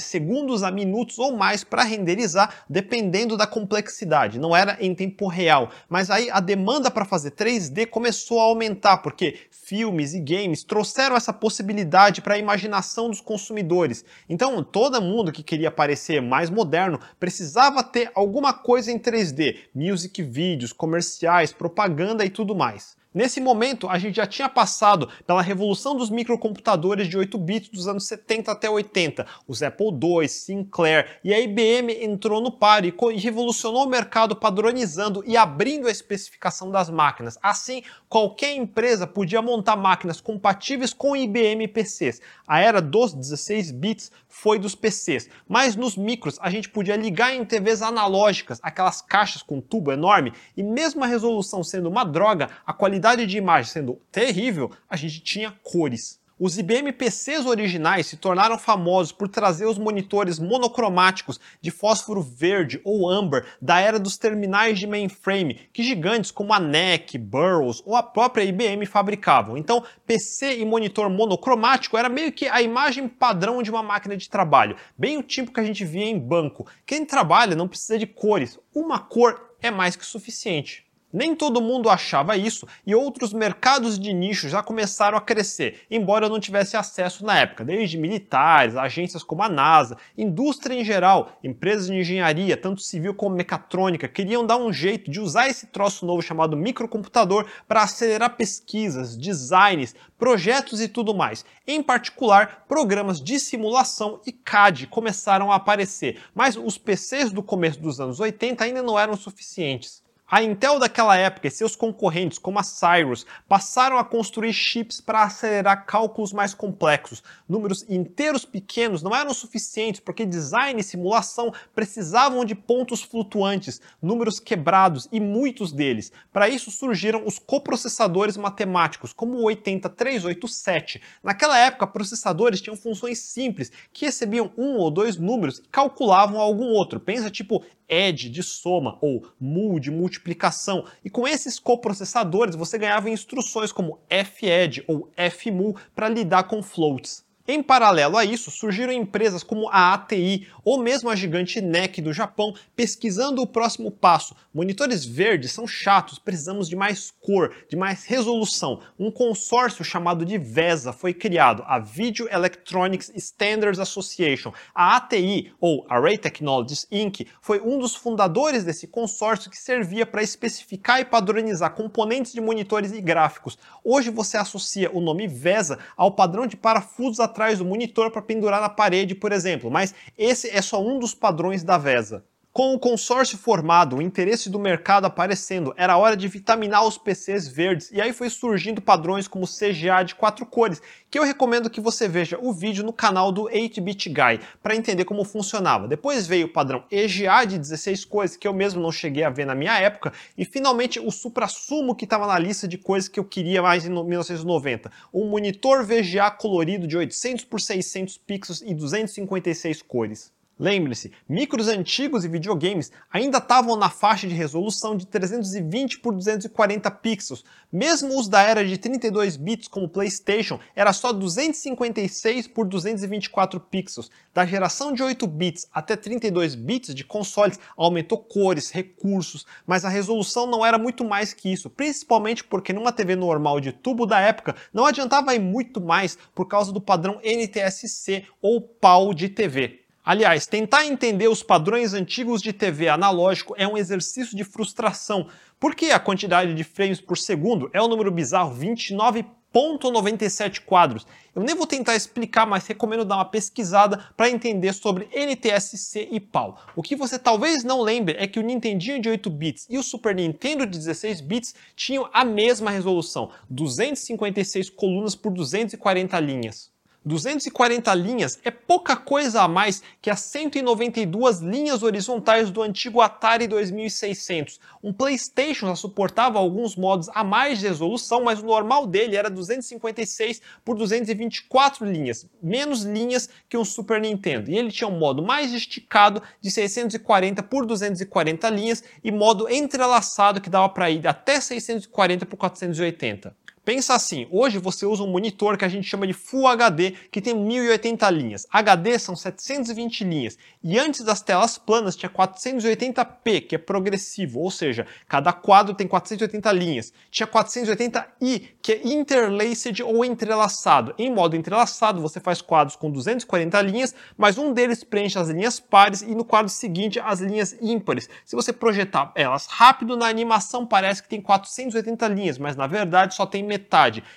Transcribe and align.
segundos 0.00 0.62
a 0.62 0.70
minutos 0.70 1.18
ou 1.18 1.34
mais 1.34 1.64
para 1.64 1.82
renderizar, 1.82 2.66
dependendo 2.68 3.38
da 3.38 3.46
complexidade. 3.46 4.38
Não 4.38 4.54
era 4.54 4.76
em 4.82 4.94
tempo 4.94 5.28
real, 5.28 5.70
mas 5.88 6.10
aí 6.10 6.28
a 6.30 6.40
demanda 6.40 6.90
para 6.90 7.06
fazer 7.06 7.30
3D 7.30 7.86
começou 7.86 8.38
a 8.38 8.44
aumentar, 8.44 8.98
porque 8.98 9.38
filmes 9.50 10.12
e 10.12 10.20
games 10.20 10.62
trouxeram 10.62 11.16
essa 11.16 11.32
possibilidade 11.32 12.20
para 12.20 12.34
a 12.34 12.38
imaginação 12.38 13.08
dos 13.08 13.22
consumidores. 13.22 14.04
Então, 14.28 14.62
todo 14.62 15.00
mundo 15.00 15.32
que 15.32 15.42
queria 15.42 15.70
parecer 15.70 16.20
mais 16.20 16.50
moderno 16.50 17.00
precisava 17.18 17.82
ter 17.82 18.10
alguma 18.14 18.52
coisa 18.52 18.92
em 18.92 18.98
3D, 18.98 19.56
music 19.74 20.22
video 20.22 20.49
vídeos, 20.50 20.72
comerciais, 20.72 21.52
propaganda 21.52 22.24
e 22.24 22.30
tudo 22.30 22.54
mais. 22.54 22.96
Nesse 23.12 23.40
momento, 23.40 23.88
a 23.88 23.98
gente 23.98 24.14
já 24.14 24.26
tinha 24.26 24.48
passado 24.48 25.08
pela 25.26 25.42
revolução 25.42 25.96
dos 25.96 26.10
microcomputadores 26.10 27.08
de 27.08 27.18
8 27.18 27.36
bits 27.38 27.68
dos 27.68 27.88
anos 27.88 28.06
70 28.06 28.52
até 28.52 28.70
80, 28.70 29.26
os 29.48 29.64
Apple 29.64 29.88
II, 29.88 30.28
Sinclair, 30.28 31.18
e 31.24 31.34
a 31.34 31.40
IBM 31.40 32.04
entrou 32.04 32.40
no 32.40 32.52
par 32.52 32.84
e 32.84 32.94
revolucionou 33.16 33.84
o 33.84 33.88
mercado 33.88 34.36
padronizando 34.36 35.24
e 35.26 35.36
abrindo 35.36 35.88
a 35.88 35.90
especificação 35.90 36.70
das 36.70 36.88
máquinas. 36.88 37.36
Assim, 37.42 37.82
qualquer 38.08 38.54
empresa 38.54 39.08
podia 39.08 39.42
montar 39.42 39.74
máquinas 39.74 40.20
compatíveis 40.20 40.92
com 40.92 41.16
IBM 41.16 41.66
PCs. 41.66 42.20
A 42.46 42.60
era 42.60 42.80
dos 42.80 43.12
16 43.12 43.72
bits 43.72 44.12
foi 44.28 44.60
dos 44.60 44.76
PCs, 44.76 45.28
mas 45.48 45.74
nos 45.74 45.96
micros 45.96 46.38
a 46.40 46.48
gente 46.48 46.68
podia 46.68 46.94
ligar 46.94 47.34
em 47.34 47.44
TVs 47.44 47.82
analógicas, 47.82 48.60
aquelas 48.62 49.02
caixas 49.02 49.42
com 49.42 49.60
tubo 49.60 49.90
enorme, 49.90 50.32
e 50.56 50.62
mesmo 50.62 51.02
a 51.02 51.08
resolução 51.08 51.64
sendo 51.64 51.88
uma 51.88 52.04
droga, 52.04 52.48
a 52.64 52.72
qualidade 52.72 52.99
qualidade 53.00 53.26
de 53.26 53.38
imagem 53.38 53.72
sendo 53.72 53.98
terrível, 54.12 54.70
a 54.88 54.94
gente 54.94 55.20
tinha 55.20 55.54
cores. 55.62 56.20
Os 56.38 56.58
IBM 56.58 56.92
PCs 56.92 57.44
originais 57.44 58.06
se 58.06 58.16
tornaram 58.16 58.58
famosos 58.58 59.12
por 59.12 59.28
trazer 59.28 59.66
os 59.66 59.78
monitores 59.78 60.38
monocromáticos 60.38 61.38
de 61.60 61.70
fósforo 61.70 62.22
verde 62.22 62.80
ou 62.82 63.08
amber 63.10 63.46
da 63.60 63.78
era 63.78 63.98
dos 63.98 64.16
terminais 64.16 64.78
de 64.78 64.86
mainframe, 64.86 65.68
que 65.72 65.82
gigantes 65.82 66.30
como 66.30 66.52
a 66.52 66.60
NEC, 66.60 67.18
Burroughs 67.18 67.82
ou 67.86 67.94
a 67.94 68.02
própria 68.02 68.44
IBM 68.44 68.84
fabricavam. 68.86 69.56
Então, 69.56 69.84
PC 70.06 70.58
e 70.58 70.64
monitor 70.64 71.10
monocromático 71.10 71.96
era 71.96 72.08
meio 72.08 72.32
que 72.32 72.48
a 72.48 72.62
imagem 72.62 73.08
padrão 73.08 73.62
de 73.62 73.70
uma 73.70 73.82
máquina 73.82 74.16
de 74.16 74.28
trabalho, 74.28 74.76
bem 74.96 75.18
o 75.18 75.22
tipo 75.22 75.52
que 75.52 75.60
a 75.60 75.64
gente 75.64 75.84
via 75.84 76.06
em 76.06 76.18
banco. 76.18 76.66
Quem 76.86 77.04
trabalha 77.04 77.56
não 77.56 77.68
precisa 77.68 77.98
de 77.98 78.06
cores, 78.06 78.58
uma 78.74 78.98
cor 78.98 79.54
é 79.62 79.70
mais 79.70 79.94
que 79.96 80.04
suficiente. 80.04 80.89
Nem 81.12 81.34
todo 81.34 81.60
mundo 81.60 81.90
achava 81.90 82.36
isso 82.36 82.68
e 82.86 82.94
outros 82.94 83.32
mercados 83.32 83.98
de 83.98 84.12
nicho 84.12 84.48
já 84.48 84.62
começaram 84.62 85.18
a 85.18 85.20
crescer, 85.20 85.80
embora 85.90 86.26
eu 86.26 86.30
não 86.30 86.38
tivesse 86.38 86.76
acesso 86.76 87.24
na 87.24 87.36
época, 87.36 87.64
desde 87.64 87.98
militares, 87.98 88.76
agências 88.76 89.24
como 89.24 89.42
a 89.42 89.48
NASA, 89.48 89.96
indústria 90.16 90.74
em 90.74 90.84
geral, 90.84 91.32
empresas 91.42 91.88
de 91.88 91.94
engenharia, 91.94 92.56
tanto 92.56 92.80
civil 92.80 93.12
como 93.12 93.34
mecatrônica, 93.34 94.06
queriam 94.06 94.46
dar 94.46 94.56
um 94.56 94.72
jeito 94.72 95.10
de 95.10 95.18
usar 95.18 95.48
esse 95.48 95.66
troço 95.66 96.06
novo 96.06 96.22
chamado 96.22 96.56
microcomputador 96.56 97.44
para 97.66 97.82
acelerar 97.82 98.36
pesquisas, 98.36 99.16
designs, 99.16 99.96
projetos 100.16 100.80
e 100.80 100.86
tudo 100.86 101.12
mais. 101.12 101.44
Em 101.66 101.82
particular, 101.82 102.66
programas 102.68 103.20
de 103.20 103.40
simulação 103.40 104.20
e 104.24 104.30
CAD 104.30 104.86
começaram 104.86 105.50
a 105.50 105.56
aparecer, 105.56 106.20
mas 106.32 106.56
os 106.56 106.78
PCs 106.78 107.32
do 107.32 107.42
começo 107.42 107.80
dos 107.80 108.00
anos 108.00 108.20
80 108.20 108.62
ainda 108.62 108.82
não 108.82 108.96
eram 108.96 109.16
suficientes. 109.16 110.08
A 110.32 110.44
Intel 110.44 110.78
daquela 110.78 111.16
época 111.16 111.48
e 111.48 111.50
seus 111.50 111.74
concorrentes, 111.74 112.38
como 112.38 112.56
a 112.56 112.62
Cyrus, 112.62 113.26
passaram 113.48 113.98
a 113.98 114.04
construir 114.04 114.52
chips 114.52 115.00
para 115.00 115.24
acelerar 115.24 115.84
cálculos 115.84 116.32
mais 116.32 116.54
complexos. 116.54 117.20
Números 117.48 117.84
inteiros 117.88 118.44
pequenos 118.44 119.02
não 119.02 119.12
eram 119.12 119.34
suficientes 119.34 120.00
porque 120.00 120.24
design 120.24 120.80
e 120.80 120.84
simulação 120.84 121.52
precisavam 121.74 122.44
de 122.44 122.54
pontos 122.54 123.02
flutuantes, 123.02 123.80
números 124.00 124.38
quebrados 124.38 125.08
e 125.10 125.18
muitos 125.18 125.72
deles. 125.72 126.12
Para 126.32 126.48
isso 126.48 126.70
surgiram 126.70 127.26
os 127.26 127.40
coprocessadores 127.40 128.36
matemáticos, 128.36 129.12
como 129.12 129.36
o 129.36 129.42
80387. 129.46 131.02
Naquela 131.24 131.58
época, 131.58 131.88
processadores 131.88 132.60
tinham 132.60 132.76
funções 132.76 133.18
simples 133.18 133.72
que 133.92 134.06
recebiam 134.06 134.52
um 134.56 134.76
ou 134.76 134.92
dois 134.92 135.16
números 135.16 135.58
e 135.58 135.68
calculavam 135.72 136.38
algum 136.40 136.66
outro. 136.66 137.00
Pensa 137.00 137.28
tipo 137.28 137.64
add 137.90 138.30
de 138.30 138.42
soma 138.42 138.96
ou 139.00 139.26
mul 139.38 139.80
de 139.80 139.90
multiplicação. 139.90 140.84
E 141.04 141.10
com 141.10 141.26
esses 141.26 141.58
coprocessadores 141.58 142.54
você 142.54 142.78
ganhava 142.78 143.10
instruções 143.10 143.72
como 143.72 143.98
fadd 144.08 144.84
ou 144.86 145.10
fmul 145.30 145.76
para 145.94 146.08
lidar 146.08 146.44
com 146.44 146.62
floats. 146.62 147.28
Em 147.52 147.64
paralelo 147.64 148.16
a 148.16 148.24
isso, 148.24 148.48
surgiram 148.48 148.92
empresas 148.92 149.42
como 149.42 149.68
a 149.70 149.92
ATI 149.92 150.46
ou 150.64 150.78
mesmo 150.80 151.10
a 151.10 151.16
gigante 151.16 151.60
NEC 151.60 152.00
do 152.00 152.12
Japão 152.12 152.54
pesquisando 152.76 153.42
o 153.42 153.46
próximo 153.46 153.90
passo. 153.90 154.36
Monitores 154.54 155.04
verdes 155.04 155.50
são 155.50 155.66
chatos, 155.66 156.16
precisamos 156.16 156.68
de 156.68 156.76
mais 156.76 157.12
cor, 157.20 157.52
de 157.68 157.76
mais 157.76 158.04
resolução. 158.04 158.80
Um 158.96 159.10
consórcio 159.10 159.84
chamado 159.84 160.24
de 160.24 160.38
VESA 160.38 160.92
foi 160.92 161.12
criado, 161.12 161.64
a 161.66 161.80
Video 161.80 162.28
Electronics 162.32 163.10
Standards 163.16 163.80
Association. 163.80 164.52
A 164.72 164.98
ATI, 164.98 165.52
ou 165.60 165.84
Array 165.88 166.18
Technologies 166.18 166.86
Inc., 166.88 167.26
foi 167.40 167.60
um 167.60 167.80
dos 167.80 167.96
fundadores 167.96 168.62
desse 168.62 168.86
consórcio 168.86 169.50
que 169.50 169.58
servia 169.58 170.06
para 170.06 170.22
especificar 170.22 171.00
e 171.00 171.04
padronizar 171.04 171.74
componentes 171.74 172.32
de 172.32 172.40
monitores 172.40 172.92
e 172.92 173.00
gráficos. 173.00 173.58
Hoje 173.82 174.08
você 174.08 174.36
associa 174.36 174.88
o 174.92 175.00
nome 175.00 175.26
VESA 175.26 175.80
ao 175.96 176.12
padrão 176.12 176.46
de 176.46 176.56
parafusos 176.56 177.18
atrás 177.18 177.39
do 177.58 177.64
monitor 177.64 178.10
para 178.10 178.22
pendurar 178.22 178.60
na 178.60 178.68
parede, 178.68 179.14
por 179.14 179.32
exemplo, 179.32 179.70
mas 179.70 179.94
esse 180.16 180.48
é 180.50 180.60
só 180.62 180.82
um 180.82 180.98
dos 180.98 181.14
padrões 181.14 181.62
da 181.62 181.78
VESA. 181.78 182.24
Com 182.52 182.74
o 182.74 182.80
consórcio 182.80 183.38
formado, 183.38 183.94
o 183.94 184.02
interesse 184.02 184.50
do 184.50 184.58
mercado 184.58 185.04
aparecendo, 185.04 185.72
era 185.76 185.96
hora 185.96 186.16
de 186.16 186.26
vitaminar 186.26 186.84
os 186.84 186.98
PCs 186.98 187.46
verdes 187.46 187.92
e 187.92 188.00
aí 188.00 188.12
foi 188.12 188.28
surgindo 188.28 188.82
padrões 188.82 189.28
como 189.28 189.46
CGA 189.46 190.02
de 190.02 190.16
quatro 190.16 190.44
cores, 190.44 190.82
que 191.08 191.16
eu 191.16 191.22
recomendo 191.22 191.70
que 191.70 191.80
você 191.80 192.08
veja 192.08 192.36
o 192.42 192.52
vídeo 192.52 192.84
no 192.84 192.92
canal 192.92 193.30
do 193.30 193.44
8-Bit 193.44 194.08
Guy 194.08 194.40
para 194.60 194.74
entender 194.74 195.04
como 195.04 195.22
funcionava. 195.22 195.86
Depois 195.86 196.26
veio 196.26 196.46
o 196.46 196.52
padrão 196.52 196.82
EGA 196.90 197.44
de 197.44 197.56
16 197.56 198.04
cores, 198.04 198.36
que 198.36 198.48
eu 198.48 198.52
mesmo 198.52 198.82
não 198.82 198.90
cheguei 198.90 199.22
a 199.22 199.30
ver 199.30 199.44
na 199.44 199.54
minha 199.54 199.78
época, 199.78 200.12
e 200.36 200.44
finalmente 200.44 200.98
o 200.98 201.12
supra-sumo 201.12 201.94
que 201.94 202.04
estava 202.04 202.26
na 202.26 202.36
lista 202.36 202.66
de 202.66 202.76
coisas 202.76 203.08
que 203.08 203.20
eu 203.20 203.24
queria 203.24 203.62
mais 203.62 203.86
em 203.86 203.90
1990, 203.90 204.90
um 205.14 205.28
monitor 205.28 205.84
VGA 205.84 206.28
colorido 206.32 206.88
de 206.88 206.96
800 206.96 207.44
por 207.44 207.60
600 207.60 208.18
pixels 208.18 208.60
e 208.60 208.74
256 208.74 209.82
cores. 209.82 210.32
Lembre-se, 210.60 211.10
micros 211.26 211.68
antigos 211.68 212.22
e 212.22 212.28
videogames 212.28 212.92
ainda 213.10 213.38
estavam 213.38 213.76
na 213.76 213.88
faixa 213.88 214.28
de 214.28 214.34
resolução 214.34 214.94
de 214.94 215.06
320 215.06 216.00
por 216.00 216.12
240 216.12 216.90
pixels. 216.90 217.42
Mesmo 217.72 218.20
os 218.20 218.28
da 218.28 218.42
era 218.42 218.62
de 218.62 218.76
32 218.76 219.38
bits 219.38 219.68
como 219.68 219.88
PlayStation 219.88 220.60
era 220.76 220.92
só 220.92 221.14
256 221.14 222.46
por 222.48 222.66
224 222.66 223.58
pixels. 223.58 224.10
Da 224.34 224.44
geração 224.44 224.92
de 224.92 225.02
8 225.02 225.26
bits 225.26 225.66
até 225.72 225.96
32 225.96 226.54
bits 226.56 226.94
de 226.94 227.04
consoles 227.04 227.58
aumentou 227.74 228.18
cores, 228.18 228.70
recursos, 228.70 229.46
mas 229.66 229.86
a 229.86 229.88
resolução 229.88 230.46
não 230.46 230.66
era 230.66 230.76
muito 230.76 231.06
mais 231.06 231.32
que 231.32 231.50
isso, 231.50 231.70
principalmente 231.70 232.44
porque 232.44 232.74
numa 232.74 232.92
TV 232.92 233.16
normal 233.16 233.60
de 233.60 233.72
tubo 233.72 234.04
da 234.04 234.20
época 234.20 234.54
não 234.74 234.84
adiantava 234.84 235.34
ir 235.34 235.40
muito 235.40 235.80
mais 235.80 236.18
por 236.34 236.44
causa 236.44 236.70
do 236.70 236.82
padrão 236.82 237.18
NTSC 237.24 238.26
ou 238.42 238.60
PAL 238.60 239.14
de 239.14 239.30
TV. 239.30 239.79
Aliás, 240.10 240.42
tentar 240.44 240.86
entender 240.86 241.28
os 241.28 241.40
padrões 241.40 241.94
antigos 241.94 242.42
de 242.42 242.52
TV 242.52 242.88
analógico 242.88 243.54
é 243.56 243.64
um 243.64 243.78
exercício 243.78 244.36
de 244.36 244.42
frustração, 244.42 245.28
porque 245.60 245.92
a 245.92 246.00
quantidade 246.00 246.52
de 246.52 246.64
frames 246.64 247.00
por 247.00 247.16
segundo 247.16 247.70
é 247.72 247.80
o 247.80 247.84
um 247.84 247.88
número 247.88 248.10
bizarro 248.10 248.52
29.97 248.56 250.64
quadros. 250.64 251.06
Eu 251.32 251.44
nem 251.44 251.54
vou 251.54 251.64
tentar 251.64 251.94
explicar, 251.94 252.44
mas 252.44 252.66
recomendo 252.66 253.04
dar 253.04 253.18
uma 253.18 253.24
pesquisada 253.24 254.04
para 254.16 254.28
entender 254.28 254.72
sobre 254.72 255.08
NTSC 255.14 256.08
e 256.10 256.18
PAL. 256.18 256.60
O 256.74 256.82
que 256.82 256.96
você 256.96 257.16
talvez 257.16 257.62
não 257.62 257.80
lembre 257.80 258.16
é 258.18 258.26
que 258.26 258.40
o 258.40 258.42
Nintendinho 258.42 259.00
de 259.00 259.08
8 259.08 259.30
bits 259.30 259.68
e 259.70 259.78
o 259.78 259.82
Super 259.84 260.12
Nintendo 260.12 260.66
de 260.66 260.76
16 260.76 261.20
bits 261.20 261.54
tinham 261.76 262.10
a 262.12 262.24
mesma 262.24 262.72
resolução, 262.72 263.30
256 263.48 264.70
colunas 264.70 265.14
por 265.14 265.32
240 265.32 266.18
linhas. 266.18 266.69
240 267.04 267.94
linhas 267.94 268.38
é 268.44 268.50
pouca 268.50 268.94
coisa 268.94 269.42
a 269.42 269.48
mais 269.48 269.82
que 270.02 270.10
as 270.10 270.20
192 270.20 271.40
linhas 271.40 271.82
horizontais 271.82 272.50
do 272.50 272.62
antigo 272.62 273.00
Atari 273.00 273.46
2600. 273.46 274.60
Um 274.82 274.92
PlayStation 274.92 275.68
já 275.68 275.76
suportava 275.76 276.38
alguns 276.38 276.76
modos 276.76 277.08
a 277.14 277.24
mais 277.24 277.58
de 277.58 277.68
resolução, 277.68 278.22
mas 278.22 278.40
o 278.40 278.46
normal 278.46 278.86
dele 278.86 279.16
era 279.16 279.30
256 279.30 280.42
por 280.62 280.76
224 280.76 281.86
linhas, 281.86 282.28
menos 282.42 282.82
linhas 282.82 283.30
que 283.48 283.56
um 283.56 283.64
Super 283.64 284.00
Nintendo. 284.00 284.50
E 284.50 284.58
ele 284.58 284.70
tinha 284.70 284.88
um 284.88 284.98
modo 284.98 285.22
mais 285.22 285.54
esticado 285.54 286.22
de 286.40 286.50
640 286.50 287.42
por 287.44 287.64
240 287.64 288.50
linhas 288.50 288.84
e 289.02 289.10
modo 289.10 289.48
entrelaçado 289.48 290.40
que 290.40 290.50
dava 290.50 290.68
para 290.68 290.90
ir 290.90 291.06
até 291.06 291.40
640 291.40 292.26
por 292.26 292.36
480. 292.36 293.34
Pensa 293.70 293.94
assim, 293.94 294.26
hoje 294.32 294.58
você 294.58 294.84
usa 294.84 295.04
um 295.04 295.06
monitor 295.06 295.56
que 295.56 295.64
a 295.64 295.68
gente 295.68 295.88
chama 295.88 296.04
de 296.04 296.12
Full 296.12 296.48
HD, 296.48 296.90
que 297.12 297.20
tem 297.20 297.32
1080 297.32 298.10
linhas. 298.10 298.44
HD 298.50 298.98
são 298.98 299.14
720 299.14 300.02
linhas. 300.02 300.36
E 300.60 300.76
antes 300.76 301.04
das 301.04 301.22
telas 301.22 301.56
planas 301.56 301.94
tinha 301.94 302.10
480p, 302.10 303.46
que 303.46 303.54
é 303.54 303.58
progressivo, 303.58 304.40
ou 304.40 304.50
seja, 304.50 304.88
cada 305.06 305.32
quadro 305.32 305.72
tem 305.72 305.86
480 305.86 306.50
linhas. 306.50 306.92
Tinha 307.12 307.28
480i, 307.28 308.48
que 308.60 308.72
é 308.72 308.88
interlaced 308.88 309.80
ou 309.84 310.04
entrelaçado. 310.04 310.92
Em 310.98 311.08
modo 311.08 311.36
entrelaçado, 311.36 312.02
você 312.02 312.18
faz 312.18 312.42
quadros 312.42 312.74
com 312.74 312.90
240 312.90 313.62
linhas, 313.62 313.94
mas 314.18 314.36
um 314.36 314.52
deles 314.52 314.82
preenche 314.82 315.16
as 315.16 315.28
linhas 315.28 315.60
pares 315.60 316.02
e 316.02 316.12
no 316.12 316.24
quadro 316.24 316.50
seguinte 316.50 316.98
as 316.98 317.20
linhas 317.20 317.56
ímpares. 317.62 318.10
Se 318.24 318.34
você 318.34 318.52
projetar 318.52 319.12
elas 319.14 319.46
rápido 319.46 319.96
na 319.96 320.08
animação, 320.08 320.66
parece 320.66 321.04
que 321.04 321.08
tem 321.08 321.20
480 321.20 322.08
linhas, 322.08 322.36
mas 322.36 322.56
na 322.56 322.66
verdade 322.66 323.14
só 323.14 323.24
tem 323.24 323.44
metade. 323.44 323.59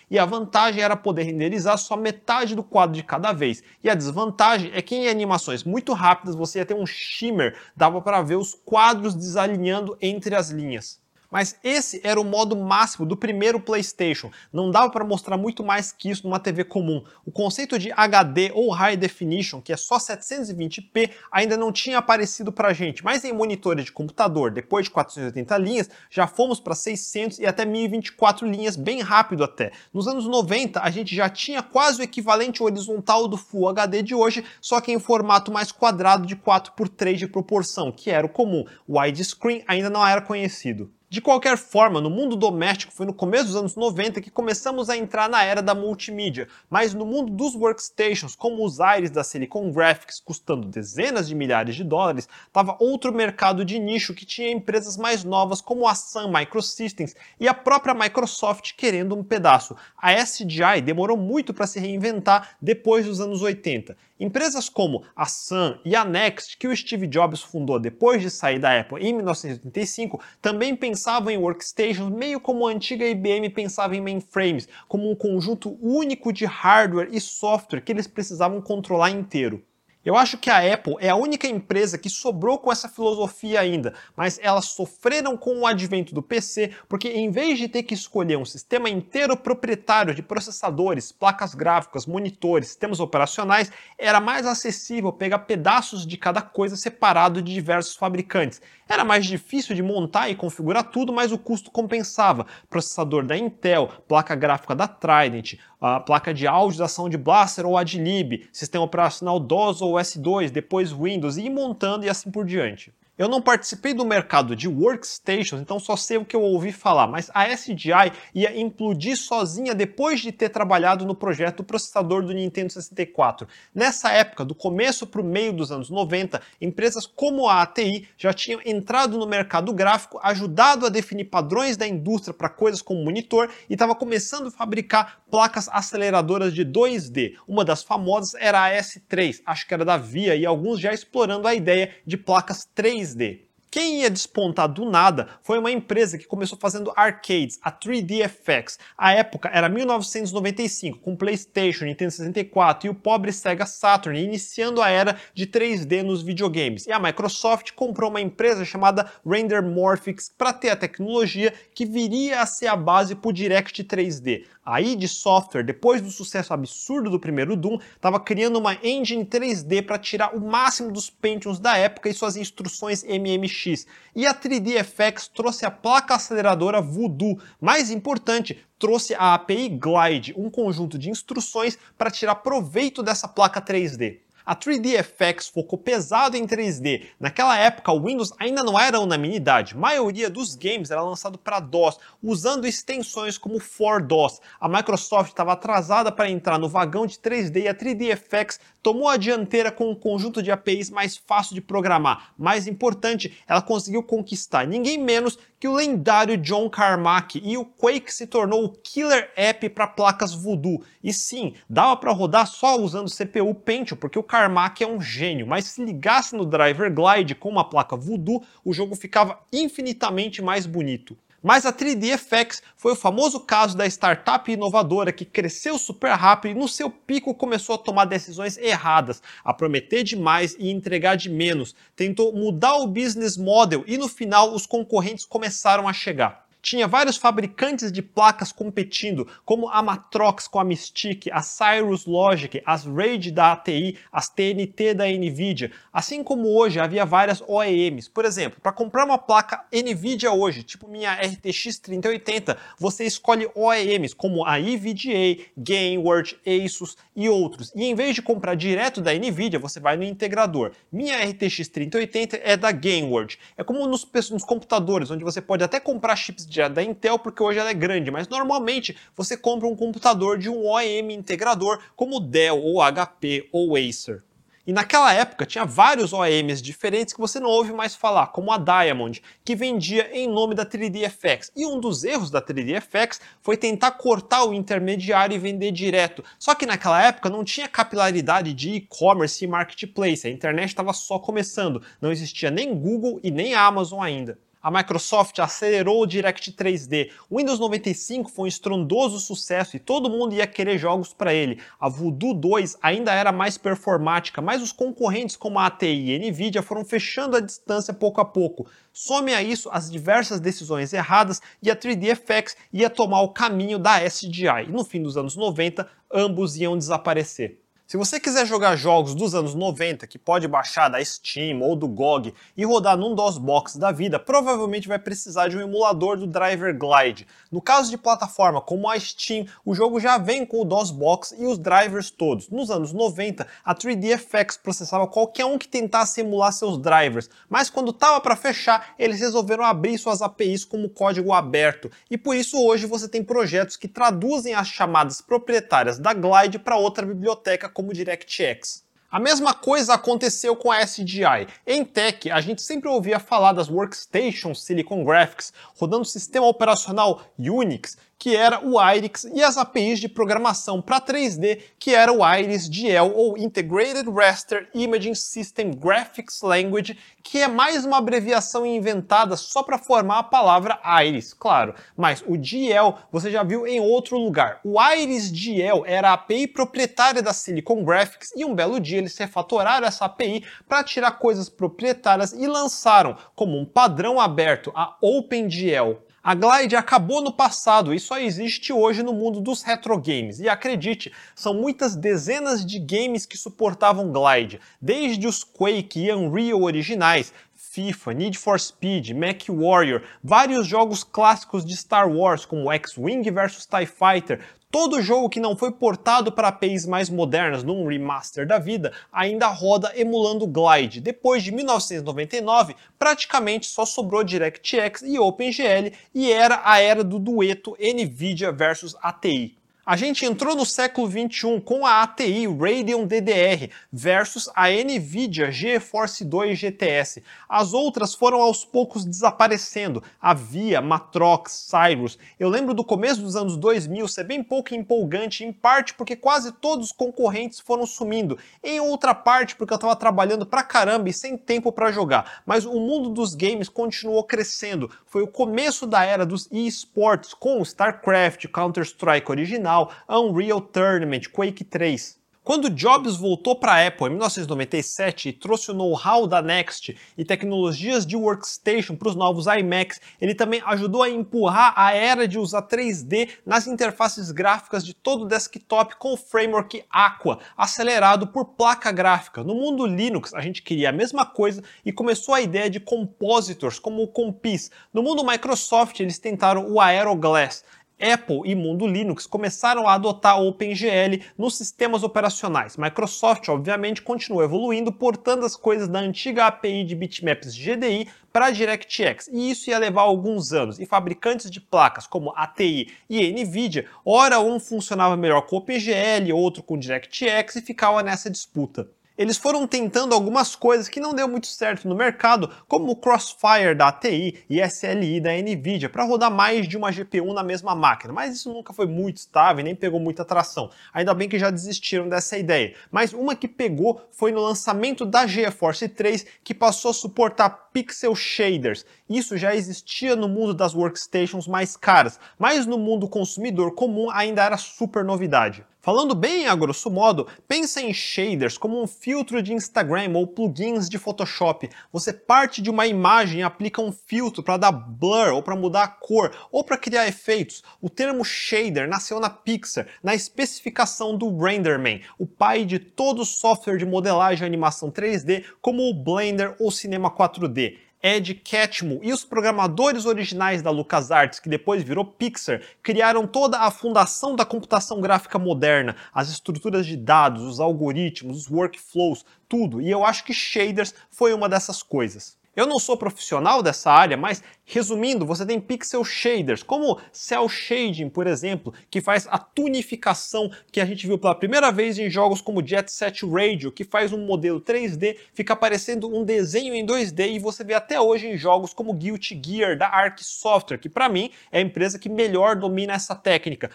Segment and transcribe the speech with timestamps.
[0.09, 3.61] E a vantagem era poder renderizar só metade do quadro de cada vez.
[3.83, 8.01] E a desvantagem é que em animações muito rápidas você ia ter um shimmer, dava
[8.01, 11.02] para ver os quadros desalinhando entre as linhas.
[11.33, 14.29] Mas esse era o modo máximo do primeiro PlayStation.
[14.53, 17.03] Não dava para mostrar muito mais que isso numa TV comum.
[17.25, 22.51] O conceito de HD ou High Definition, que é só 720p, ainda não tinha aparecido
[22.51, 23.03] para gente.
[23.03, 27.65] Mas em monitores de computador, depois de 480 linhas, já fomos para 600 e até
[27.65, 29.71] 1024 linhas, bem rápido até.
[29.91, 34.13] Nos anos 90, a gente já tinha quase o equivalente horizontal do Full HD de
[34.13, 38.65] hoje, só que em formato mais quadrado de 4x3 de proporção, que era o comum.
[38.87, 40.91] O widescreen ainda não era conhecido.
[41.13, 44.97] De qualquer forma, no mundo doméstico foi no começo dos anos 90 que começamos a
[44.97, 49.71] entrar na era da multimídia, mas no mundo dos workstations, como os aires da Silicon
[49.71, 54.97] Graphics custando dezenas de milhares de dólares, estava outro mercado de nicho que tinha empresas
[54.97, 59.77] mais novas como a Sun Microsystems e a própria Microsoft querendo um pedaço.
[59.95, 63.95] A SDI demorou muito para se reinventar depois dos anos 80.
[64.19, 68.59] Empresas como a Sun e a Next, que o Steve Jobs fundou depois de sair
[68.59, 74.01] da Apple em 1985, também pensavam em workstations meio como a antiga IBM pensava em
[74.01, 79.63] mainframes, como um conjunto único de hardware e software que eles precisavam controlar inteiro.
[80.05, 83.93] Eu acho que a Apple é a única empresa que sobrou com essa filosofia ainda,
[84.17, 88.37] mas elas sofreram com o advento do PC porque, em vez de ter que escolher
[88.37, 95.39] um sistema inteiro proprietário de processadores, placas gráficas, monitores, sistemas operacionais, era mais acessível pegar
[95.39, 98.61] pedaços de cada coisa separado de diversos fabricantes.
[98.89, 102.45] Era mais difícil de montar e configurar tudo, mas o custo compensava.
[102.69, 107.77] Processador da Intel, placa gráfica da Trident, a placa de áudio da Sound Blaster ou
[107.77, 112.93] Adlib, sistema operacional DOS ou S2, depois Windows, e montando e assim por diante.
[113.15, 117.05] Eu não participei do mercado de workstations, então só sei o que eu ouvi falar,
[117.05, 122.33] mas a SDI ia implodir sozinha depois de ter trabalhado no projeto do processador do
[122.33, 123.47] Nintendo 64.
[123.71, 128.33] Nessa época, do começo para o meio dos anos 90, empresas como a ATI já
[128.33, 133.47] tinham entrado no mercado gráfico, ajudado a definir padrões da indústria para coisas como monitor
[133.69, 137.35] e estava começando a fabricar placas aceleradoras de 2D.
[137.47, 141.47] Uma das famosas era a S3, acho que era da Via, e alguns já explorando
[141.47, 143.41] a ideia de placas 3 3D.
[143.73, 148.77] Quem ia despontar do nada foi uma empresa que começou fazendo arcades, a 3DFX.
[148.95, 154.89] A época era 1995, com PlayStation, Nintendo 64 e o pobre Sega Saturn, iniciando a
[154.89, 156.85] era de 3D nos videogames.
[156.85, 162.45] E a Microsoft comprou uma empresa chamada RenderMorphics para ter a tecnologia que viria a
[162.45, 164.45] ser a base para o Direct 3D.
[164.65, 169.85] A id Software, depois do sucesso absurdo do primeiro Doom, estava criando uma engine 3D
[169.85, 173.85] para tirar o máximo dos Pentiums da época e suas instruções MMX.
[174.15, 177.37] E a 3DFX trouxe a placa aceleradora Voodoo.
[177.59, 183.61] Mais importante, trouxe a API Glide, um conjunto de instruções para tirar proveito dessa placa
[183.61, 184.22] 3D.
[184.45, 187.05] A 3DFX focou pesado em 3D.
[187.19, 189.73] Naquela época, o Windows ainda não era unanimidade.
[189.73, 194.39] A maioria dos games era lançado para DOS, usando extensões como 4DOS.
[194.59, 199.15] A Microsoft estava atrasada para entrar no vagão de 3D e a 3DFX tomou a
[199.15, 202.33] dianteira com um conjunto de APIs mais fácil de programar.
[202.37, 208.13] Mais importante, ela conseguiu conquistar ninguém menos que o lendário John Carmack e o Quake
[208.13, 210.83] se tornou o killer app para placas Voodoo.
[211.01, 215.45] E sim, dava para rodar só usando CPU Pentium, porque o Carmack é um gênio,
[215.45, 220.65] mas se ligasse no driver Glide com uma placa Voodoo, o jogo ficava infinitamente mais
[220.65, 221.15] bonito.
[221.39, 226.59] Mas a 3DFX foi o famoso caso da startup inovadora que cresceu super rápido e
[226.59, 231.75] no seu pico começou a tomar decisões erradas, a prometer demais e entregar de menos.
[231.95, 237.17] Tentou mudar o business model e no final os concorrentes começaram a chegar tinha vários
[237.17, 243.31] fabricantes de placas competindo, como a Matrox com a Mystic, a Cyrus Logic, as RAID
[243.31, 248.07] da ATI, as TNT da Nvidia, assim como hoje havia várias OEMs.
[248.07, 254.13] Por exemplo, para comprar uma placa Nvidia hoje, tipo minha RTX 3080, você escolhe OEMs
[254.13, 257.73] como a EVGA, Gainward, Asus e outros.
[257.75, 260.71] E em vez de comprar direto da Nvidia, você vai no integrador.
[260.89, 263.37] Minha RTX 3080 é da Gainward.
[263.57, 267.41] É como nos, nos computadores, onde você pode até comprar chips já da Intel porque
[267.41, 272.19] hoje ela é grande, mas normalmente você compra um computador de um OEM integrador como
[272.19, 274.23] Dell ou HP ou Acer.
[274.65, 278.57] E naquela época tinha vários OEMs diferentes que você não ouve mais falar, como a
[278.57, 281.51] Diamond, que vendia em nome da 3DFX.
[281.53, 286.23] E um dos erros da 3DFX foi tentar cortar o intermediário e vender direto.
[286.39, 291.19] Só que naquela época não tinha capilaridade de e-commerce e marketplace, a internet estava só
[291.19, 297.11] começando, não existia nem Google e nem Amazon ainda a Microsoft acelerou o Direct 3D.
[297.29, 301.59] O Windows 95 foi um estrondoso sucesso e todo mundo ia querer jogos para ele.
[301.77, 306.31] A Voodoo 2 ainda era mais performática, mas os concorrentes como a ATI e a
[306.31, 308.65] Nvidia foram fechando a distância pouco a pouco.
[308.93, 314.01] Some a isso as diversas decisões erradas e a 3DFX ia tomar o caminho da
[314.07, 314.67] SDI.
[314.67, 317.62] E no fim dos anos 90, ambos iam desaparecer.
[317.85, 321.87] Se você quiser jogar jogos dos anos 90 que pode baixar da Steam ou do
[321.87, 326.75] GOG e rodar num DOSBox da vida, provavelmente vai precisar de um emulador do Driver
[326.75, 327.27] Glide.
[327.51, 331.45] No caso de plataforma como a Steam, o jogo já vem com o DOSBox e
[331.45, 332.49] os drivers todos.
[332.49, 337.91] Nos anos 90, a 3DFX processava qualquer um que tentasse emular seus drivers, mas quando
[337.91, 341.91] estava para fechar, eles resolveram abrir suas APIs como código aberto.
[342.09, 346.77] E por isso hoje você tem projetos que traduzem as chamadas proprietárias da Glide para
[346.77, 348.83] outra biblioteca como o DirectX.
[349.13, 351.47] A mesma coisa aconteceu com a SDI.
[351.67, 357.95] Em tech, a gente sempre ouvia falar das workstations Silicon Graphics rodando sistema operacional Unix
[358.23, 363.11] que era o IRIX, e as APIs de programação para 3D, que era o IRIS-GL,
[363.13, 369.77] ou Integrated Raster Imaging System Graphics Language, que é mais uma abreviação inventada só para
[369.77, 371.75] formar a palavra IRIS, claro.
[371.97, 374.61] Mas o GL você já viu em outro lugar.
[374.63, 379.85] O IRIS-GL era a API proprietária da Silicon Graphics, e um belo dia eles refatoraram
[379.85, 385.99] essa API para tirar coisas proprietárias e lançaram como um padrão aberto a OpenGL.
[386.25, 390.39] A Glide acabou no passado e só existe hoje no mundo dos retro games.
[390.39, 396.61] E acredite, são muitas dezenas de games que suportavam Glide, desde os Quake e Unreal
[396.61, 397.33] originais,
[397.73, 403.65] FIFA, Need for Speed, Mac Warrior, vários jogos clássicos de Star Wars como X-Wing vs
[403.65, 408.57] TIE Fighter, Todo jogo que não foi portado para APIs mais modernas num remaster da
[408.57, 410.99] vida ainda roda emulando Glide.
[410.99, 417.77] Depois de 1999, praticamente só sobrou DirectX e OpenGL e era a era do dueto
[417.79, 419.55] NVIDIA versus ATI.
[419.85, 426.23] A gente entrou no século 21 com a ATI Radeon DDR versus a Nvidia GeForce
[426.23, 427.21] 2 GTS.
[427.49, 432.17] As outras foram aos poucos desaparecendo, a Via, Matrox, Cyrus.
[432.39, 436.53] Eu lembro do começo dos anos 2000 ser bem pouco empolgante, em parte porque quase
[436.53, 441.13] todos os concorrentes foram sumindo, em outra parte porque eu estava trabalhando pra caramba e
[441.13, 442.41] sem tempo para jogar.
[442.45, 444.89] Mas o mundo dos games continuou crescendo.
[445.05, 449.72] Foi o começo da era dos esports com StarCraft, Counter-Strike original
[450.09, 452.23] Unreal Tournament, Quake 3.
[452.43, 457.23] Quando Jobs voltou para a Apple em 1997 e trouxe o know-how da Next e
[457.23, 462.37] tecnologias de workstation para os novos iMacs, ele também ajudou a empurrar a era de
[462.37, 468.43] usar 3D nas interfaces gráficas de todo o desktop com o framework Aqua, acelerado por
[468.43, 469.41] placa gráfica.
[469.41, 473.79] No mundo Linux, a gente queria a mesma coisa e começou a ideia de compositors
[473.79, 474.69] como o Compis.
[474.93, 477.63] No mundo Microsoft, eles tentaram o Aeroglass.
[477.99, 482.77] Apple e mundo Linux começaram a adotar OpenGL nos sistemas operacionais.
[482.77, 489.27] Microsoft, obviamente, continuou evoluindo, portando as coisas da antiga API de bitmaps GDI para DirectX,
[489.31, 490.79] e isso ia levar alguns anos.
[490.79, 496.63] E fabricantes de placas como ATI e Nvidia, ora um funcionava melhor com OpenGL, outro
[496.63, 501.47] com DirectX e ficava nessa disputa eles foram tentando algumas coisas que não deu muito
[501.47, 506.67] certo no mercado, como o Crossfire da ATI e SLI da Nvidia, para rodar mais
[506.67, 509.99] de uma GPU na mesma máquina, mas isso nunca foi muito estável e nem pegou
[509.99, 510.71] muita tração.
[510.93, 512.73] Ainda bem que já desistiram dessa ideia.
[512.91, 518.15] Mas uma que pegou foi no lançamento da GeForce 3, que passou a suportar pixel
[518.15, 518.85] shaders.
[519.09, 524.43] Isso já existia no mundo das workstations mais caras, mas no mundo consumidor comum ainda
[524.43, 525.65] era super novidade.
[525.85, 530.87] Falando bem a grosso modo, pensa em shaders como um filtro de Instagram ou plugins
[530.87, 531.69] de Photoshop.
[531.91, 535.83] Você parte de uma imagem e aplica um filtro para dar blur ou para mudar
[535.83, 537.61] a cor ou para criar efeitos.
[537.81, 543.75] O termo shader nasceu na Pixar, na especificação do RenderMan, o pai de todo software
[543.75, 547.75] de modelagem e animação 3D como o Blender ou Cinema 4D.
[548.05, 553.71] Ed Catmull e os programadores originais da LucasArts, que depois virou Pixar, criaram toda a
[553.71, 559.79] fundação da computação gráfica moderna, as estruturas de dados, os algoritmos, os workflows, tudo.
[559.79, 562.37] E eu acho que shaders foi uma dessas coisas.
[562.55, 568.09] Eu não sou profissional dessa área, mas resumindo, você tem pixel shaders, como cel shading,
[568.09, 572.41] por exemplo, que faz a tunificação que a gente viu pela primeira vez em jogos
[572.41, 577.33] como Jet Set Radio, que faz um modelo 3D ficar parecendo um desenho em 2D
[577.33, 581.09] e você vê até hoje em jogos como Guilty Gear da Arc Software, que para
[581.09, 583.71] mim é a empresa que melhor domina essa técnica.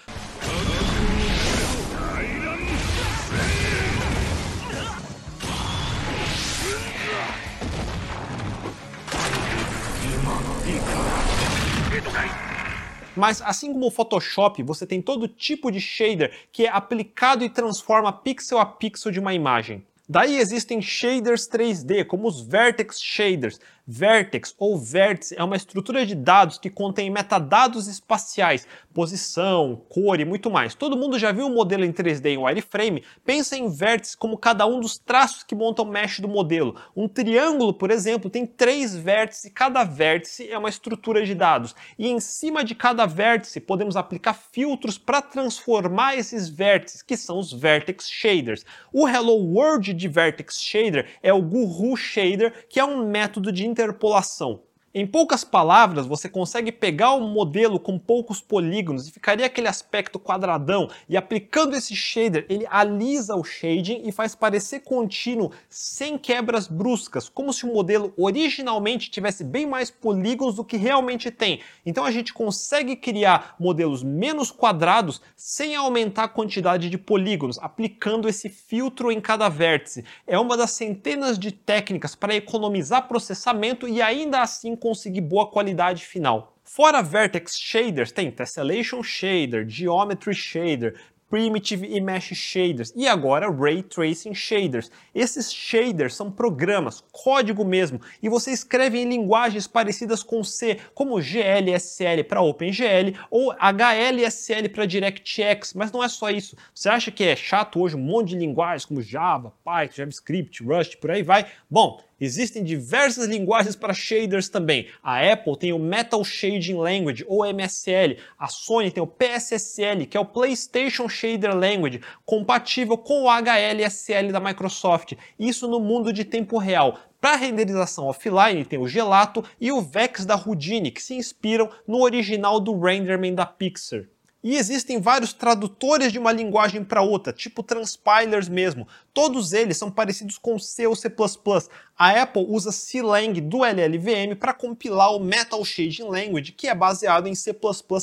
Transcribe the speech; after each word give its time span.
Mas 13.18 13.42
assim 13.42 13.72
como 13.72 13.86
o 13.86 13.90
Photoshop, 13.90 14.62
você 14.62 14.86
tem 14.86 15.02
todo 15.02 15.26
tipo 15.26 15.70
de 15.70 15.80
shader 15.80 16.32
que 16.52 16.66
é 16.66 16.70
aplicado 16.70 17.44
e 17.44 17.50
transforma 17.50 18.12
pixel 18.12 18.58
a 18.58 18.64
pixel 18.64 19.10
de 19.10 19.18
uma 19.18 19.34
imagem. 19.34 19.84
Daí 20.08 20.38
existem 20.38 20.80
shaders 20.80 21.46
3D, 21.46 22.06
como 22.06 22.26
os 22.28 22.40
Vertex 22.40 22.98
Shaders. 22.98 23.60
Vertex 23.90 24.54
ou 24.58 24.76
vértice 24.76 25.34
é 25.38 25.42
uma 25.42 25.56
estrutura 25.56 26.04
de 26.04 26.14
dados 26.14 26.58
que 26.58 26.68
contém 26.68 27.08
metadados 27.08 27.86
espaciais, 27.86 28.68
posição, 28.92 29.80
cor 29.88 30.20
e 30.20 30.26
muito 30.26 30.50
mais. 30.50 30.74
Todo 30.74 30.94
mundo 30.94 31.18
já 31.18 31.32
viu 31.32 31.46
o 31.46 31.54
modelo 31.54 31.86
em 31.86 31.92
3D 31.92 32.26
em 32.26 32.36
wireframe? 32.36 33.02
Pensa 33.24 33.56
em 33.56 33.66
vértices 33.70 34.14
como 34.14 34.36
cada 34.36 34.66
um 34.66 34.78
dos 34.78 34.98
traços 34.98 35.42
que 35.42 35.54
montam 35.54 35.86
o 35.86 35.88
mesh 35.88 36.20
do 36.20 36.28
modelo. 36.28 36.76
Um 36.94 37.08
triângulo, 37.08 37.72
por 37.72 37.90
exemplo, 37.90 38.28
tem 38.28 38.44
três 38.44 38.94
vértices 38.94 39.46
e 39.46 39.50
cada 39.50 39.84
vértice 39.84 40.50
é 40.50 40.58
uma 40.58 40.68
estrutura 40.68 41.24
de 41.24 41.34
dados. 41.34 41.74
E 41.98 42.08
em 42.08 42.20
cima 42.20 42.62
de 42.62 42.74
cada 42.74 43.06
vértice 43.06 43.58
podemos 43.58 43.96
aplicar 43.96 44.34
filtros 44.34 44.98
para 44.98 45.22
transformar 45.22 46.14
esses 46.14 46.46
vértices, 46.50 47.00
que 47.00 47.16
são 47.16 47.38
os 47.38 47.54
Vertex 47.54 48.06
Shaders. 48.10 48.66
O 48.92 49.08
Hello 49.08 49.36
World 49.36 49.94
de 49.94 50.08
Vertex 50.08 50.60
Shader 50.60 51.06
é 51.22 51.32
o 51.32 51.40
Guru 51.40 51.96
Shader, 51.96 52.66
que 52.68 52.78
é 52.78 52.84
um 52.84 53.08
método 53.08 53.50
de 53.50 53.66
interpolação. 53.78 54.67
Em 54.94 55.06
poucas 55.06 55.44
palavras, 55.44 56.06
você 56.06 56.30
consegue 56.30 56.72
pegar 56.72 57.14
um 57.14 57.28
modelo 57.28 57.78
com 57.78 57.98
poucos 57.98 58.40
polígonos 58.40 59.06
e 59.06 59.12
ficaria 59.12 59.44
aquele 59.44 59.68
aspecto 59.68 60.18
quadradão, 60.18 60.88
e 61.06 61.14
aplicando 61.14 61.76
esse 61.76 61.94
shader, 61.94 62.46
ele 62.48 62.66
alisa 62.70 63.36
o 63.36 63.44
shading 63.44 64.08
e 64.08 64.10
faz 64.10 64.34
parecer 64.34 64.80
contínuo, 64.80 65.52
sem 65.68 66.16
quebras 66.16 66.66
bruscas, 66.66 67.28
como 67.28 67.52
se 67.52 67.66
o 67.66 67.72
modelo 67.72 68.14
originalmente 68.16 69.10
tivesse 69.10 69.44
bem 69.44 69.66
mais 69.66 69.90
polígonos 69.90 70.54
do 70.54 70.64
que 70.64 70.78
realmente 70.78 71.30
tem. 71.30 71.60
Então 71.84 72.02
a 72.02 72.10
gente 72.10 72.32
consegue 72.32 72.96
criar 72.96 73.56
modelos 73.60 74.02
menos 74.02 74.50
quadrados 74.50 75.20
sem 75.36 75.76
aumentar 75.76 76.24
a 76.24 76.28
quantidade 76.28 76.88
de 76.88 76.96
polígonos, 76.96 77.58
aplicando 77.58 78.26
esse 78.26 78.48
filtro 78.48 79.12
em 79.12 79.20
cada 79.20 79.50
vértice. 79.50 80.02
É 80.26 80.38
uma 80.38 80.56
das 80.56 80.70
centenas 80.70 81.38
de 81.38 81.52
técnicas 81.52 82.14
para 82.14 82.34
economizar 82.34 83.06
processamento 83.06 83.86
e 83.86 84.00
ainda 84.00 84.40
assim 84.40 84.77
conseguir 84.78 85.20
boa 85.20 85.50
qualidade 85.50 86.06
final. 86.06 86.54
Fora 86.64 87.02
Vertex 87.02 87.58
Shaders, 87.58 88.12
tem 88.12 88.30
Tessellation 88.30 89.02
Shader, 89.02 89.68
Geometry 89.68 90.34
Shader, 90.34 90.94
Primitive 91.30 91.86
e 91.86 92.00
Mesh 92.00 92.32
Shaders 92.34 92.92
e 92.96 93.06
agora 93.06 93.50
Ray 93.50 93.82
Tracing 93.82 94.34
Shaders. 94.34 94.90
Esses 95.14 95.52
shaders 95.52 96.14
são 96.14 96.30
programas, 96.30 97.04
código 97.12 97.64
mesmo, 97.64 98.00
e 98.22 98.28
você 98.30 98.50
escreve 98.50 98.98
em 98.98 99.08
linguagens 99.08 99.66
parecidas 99.66 100.22
com 100.22 100.42
C, 100.42 100.78
como 100.94 101.20
GLSL 101.20 102.24
para 102.26 102.40
OpenGL 102.40 103.14
ou 103.30 103.52
HLSL 103.52 104.70
para 104.72 104.86
DirectX, 104.86 105.74
mas 105.74 105.92
não 105.92 106.02
é 106.02 106.08
só 106.08 106.30
isso. 106.30 106.56
Você 106.74 106.88
acha 106.88 107.10
que 107.10 107.24
é 107.24 107.36
chato 107.36 107.80
hoje 107.80 107.94
um 107.94 108.00
monte 108.00 108.30
de 108.30 108.38
linguagens 108.38 108.86
como 108.86 109.02
Java, 109.02 109.52
Python, 109.62 109.96
JavaScript, 109.96 110.62
Rust, 110.62 110.96
por 110.96 111.10
aí 111.10 111.22
vai? 111.22 111.46
Bom, 111.68 112.00
Existem 112.20 112.64
diversas 112.64 113.28
linguagens 113.28 113.76
para 113.76 113.94
shaders 113.94 114.48
também. 114.48 114.88
A 115.02 115.20
Apple 115.20 115.56
tem 115.56 115.72
o 115.72 115.78
Metal 115.78 116.22
Shading 116.24 116.76
Language, 116.76 117.24
ou 117.28 117.46
MSL. 117.46 118.16
A 118.38 118.48
Sony 118.48 118.90
tem 118.90 119.02
o 119.02 119.06
PSSL, 119.06 120.06
que 120.06 120.16
é 120.16 120.20
o 120.20 120.24
PlayStation 120.24 121.08
Shader 121.08 121.56
Language, 121.56 122.00
compatível 122.26 122.98
com 122.98 123.22
o 123.22 123.28
HLSL 123.30 124.32
da 124.32 124.40
Microsoft. 124.40 125.12
Isso 125.38 125.68
no 125.68 125.78
mundo 125.78 126.12
de 126.12 126.24
tempo 126.24 126.58
real. 126.58 126.98
Para 127.20 127.36
renderização 127.36 128.06
offline 128.06 128.64
tem 128.64 128.78
o 128.78 128.86
Gelato 128.86 129.44
e 129.60 129.70
o 129.72 129.80
Vex 129.80 130.24
da 130.24 130.36
Houdini, 130.36 130.90
que 130.90 131.02
se 131.02 131.14
inspiram 131.14 131.70
no 131.86 132.00
original 132.02 132.60
do 132.60 132.78
Renderman 132.78 133.34
da 133.34 133.46
Pixar. 133.46 134.04
E 134.42 134.54
existem 134.54 135.00
vários 135.00 135.32
tradutores 135.32 136.12
de 136.12 136.18
uma 136.18 136.30
linguagem 136.30 136.84
para 136.84 137.02
outra, 137.02 137.32
tipo 137.32 137.60
transpilers 137.60 138.48
mesmo. 138.48 138.86
Todos 139.12 139.52
eles 139.52 139.76
são 139.76 139.90
parecidos 139.90 140.38
com 140.38 140.56
C 140.60 140.86
ou 140.86 140.94
C++. 140.94 141.12
A 141.98 142.22
Apple 142.22 142.46
usa 142.48 142.70
CLang 142.70 143.40
do 143.40 143.64
LLVM 143.64 144.36
para 144.38 144.54
compilar 144.54 145.12
o 145.12 145.18
Metal 145.18 145.64
Shading 145.64 146.04
Language, 146.04 146.52
que 146.52 146.68
é 146.68 146.74
baseado 146.74 147.26
em 147.26 147.34
C++ 147.34 147.52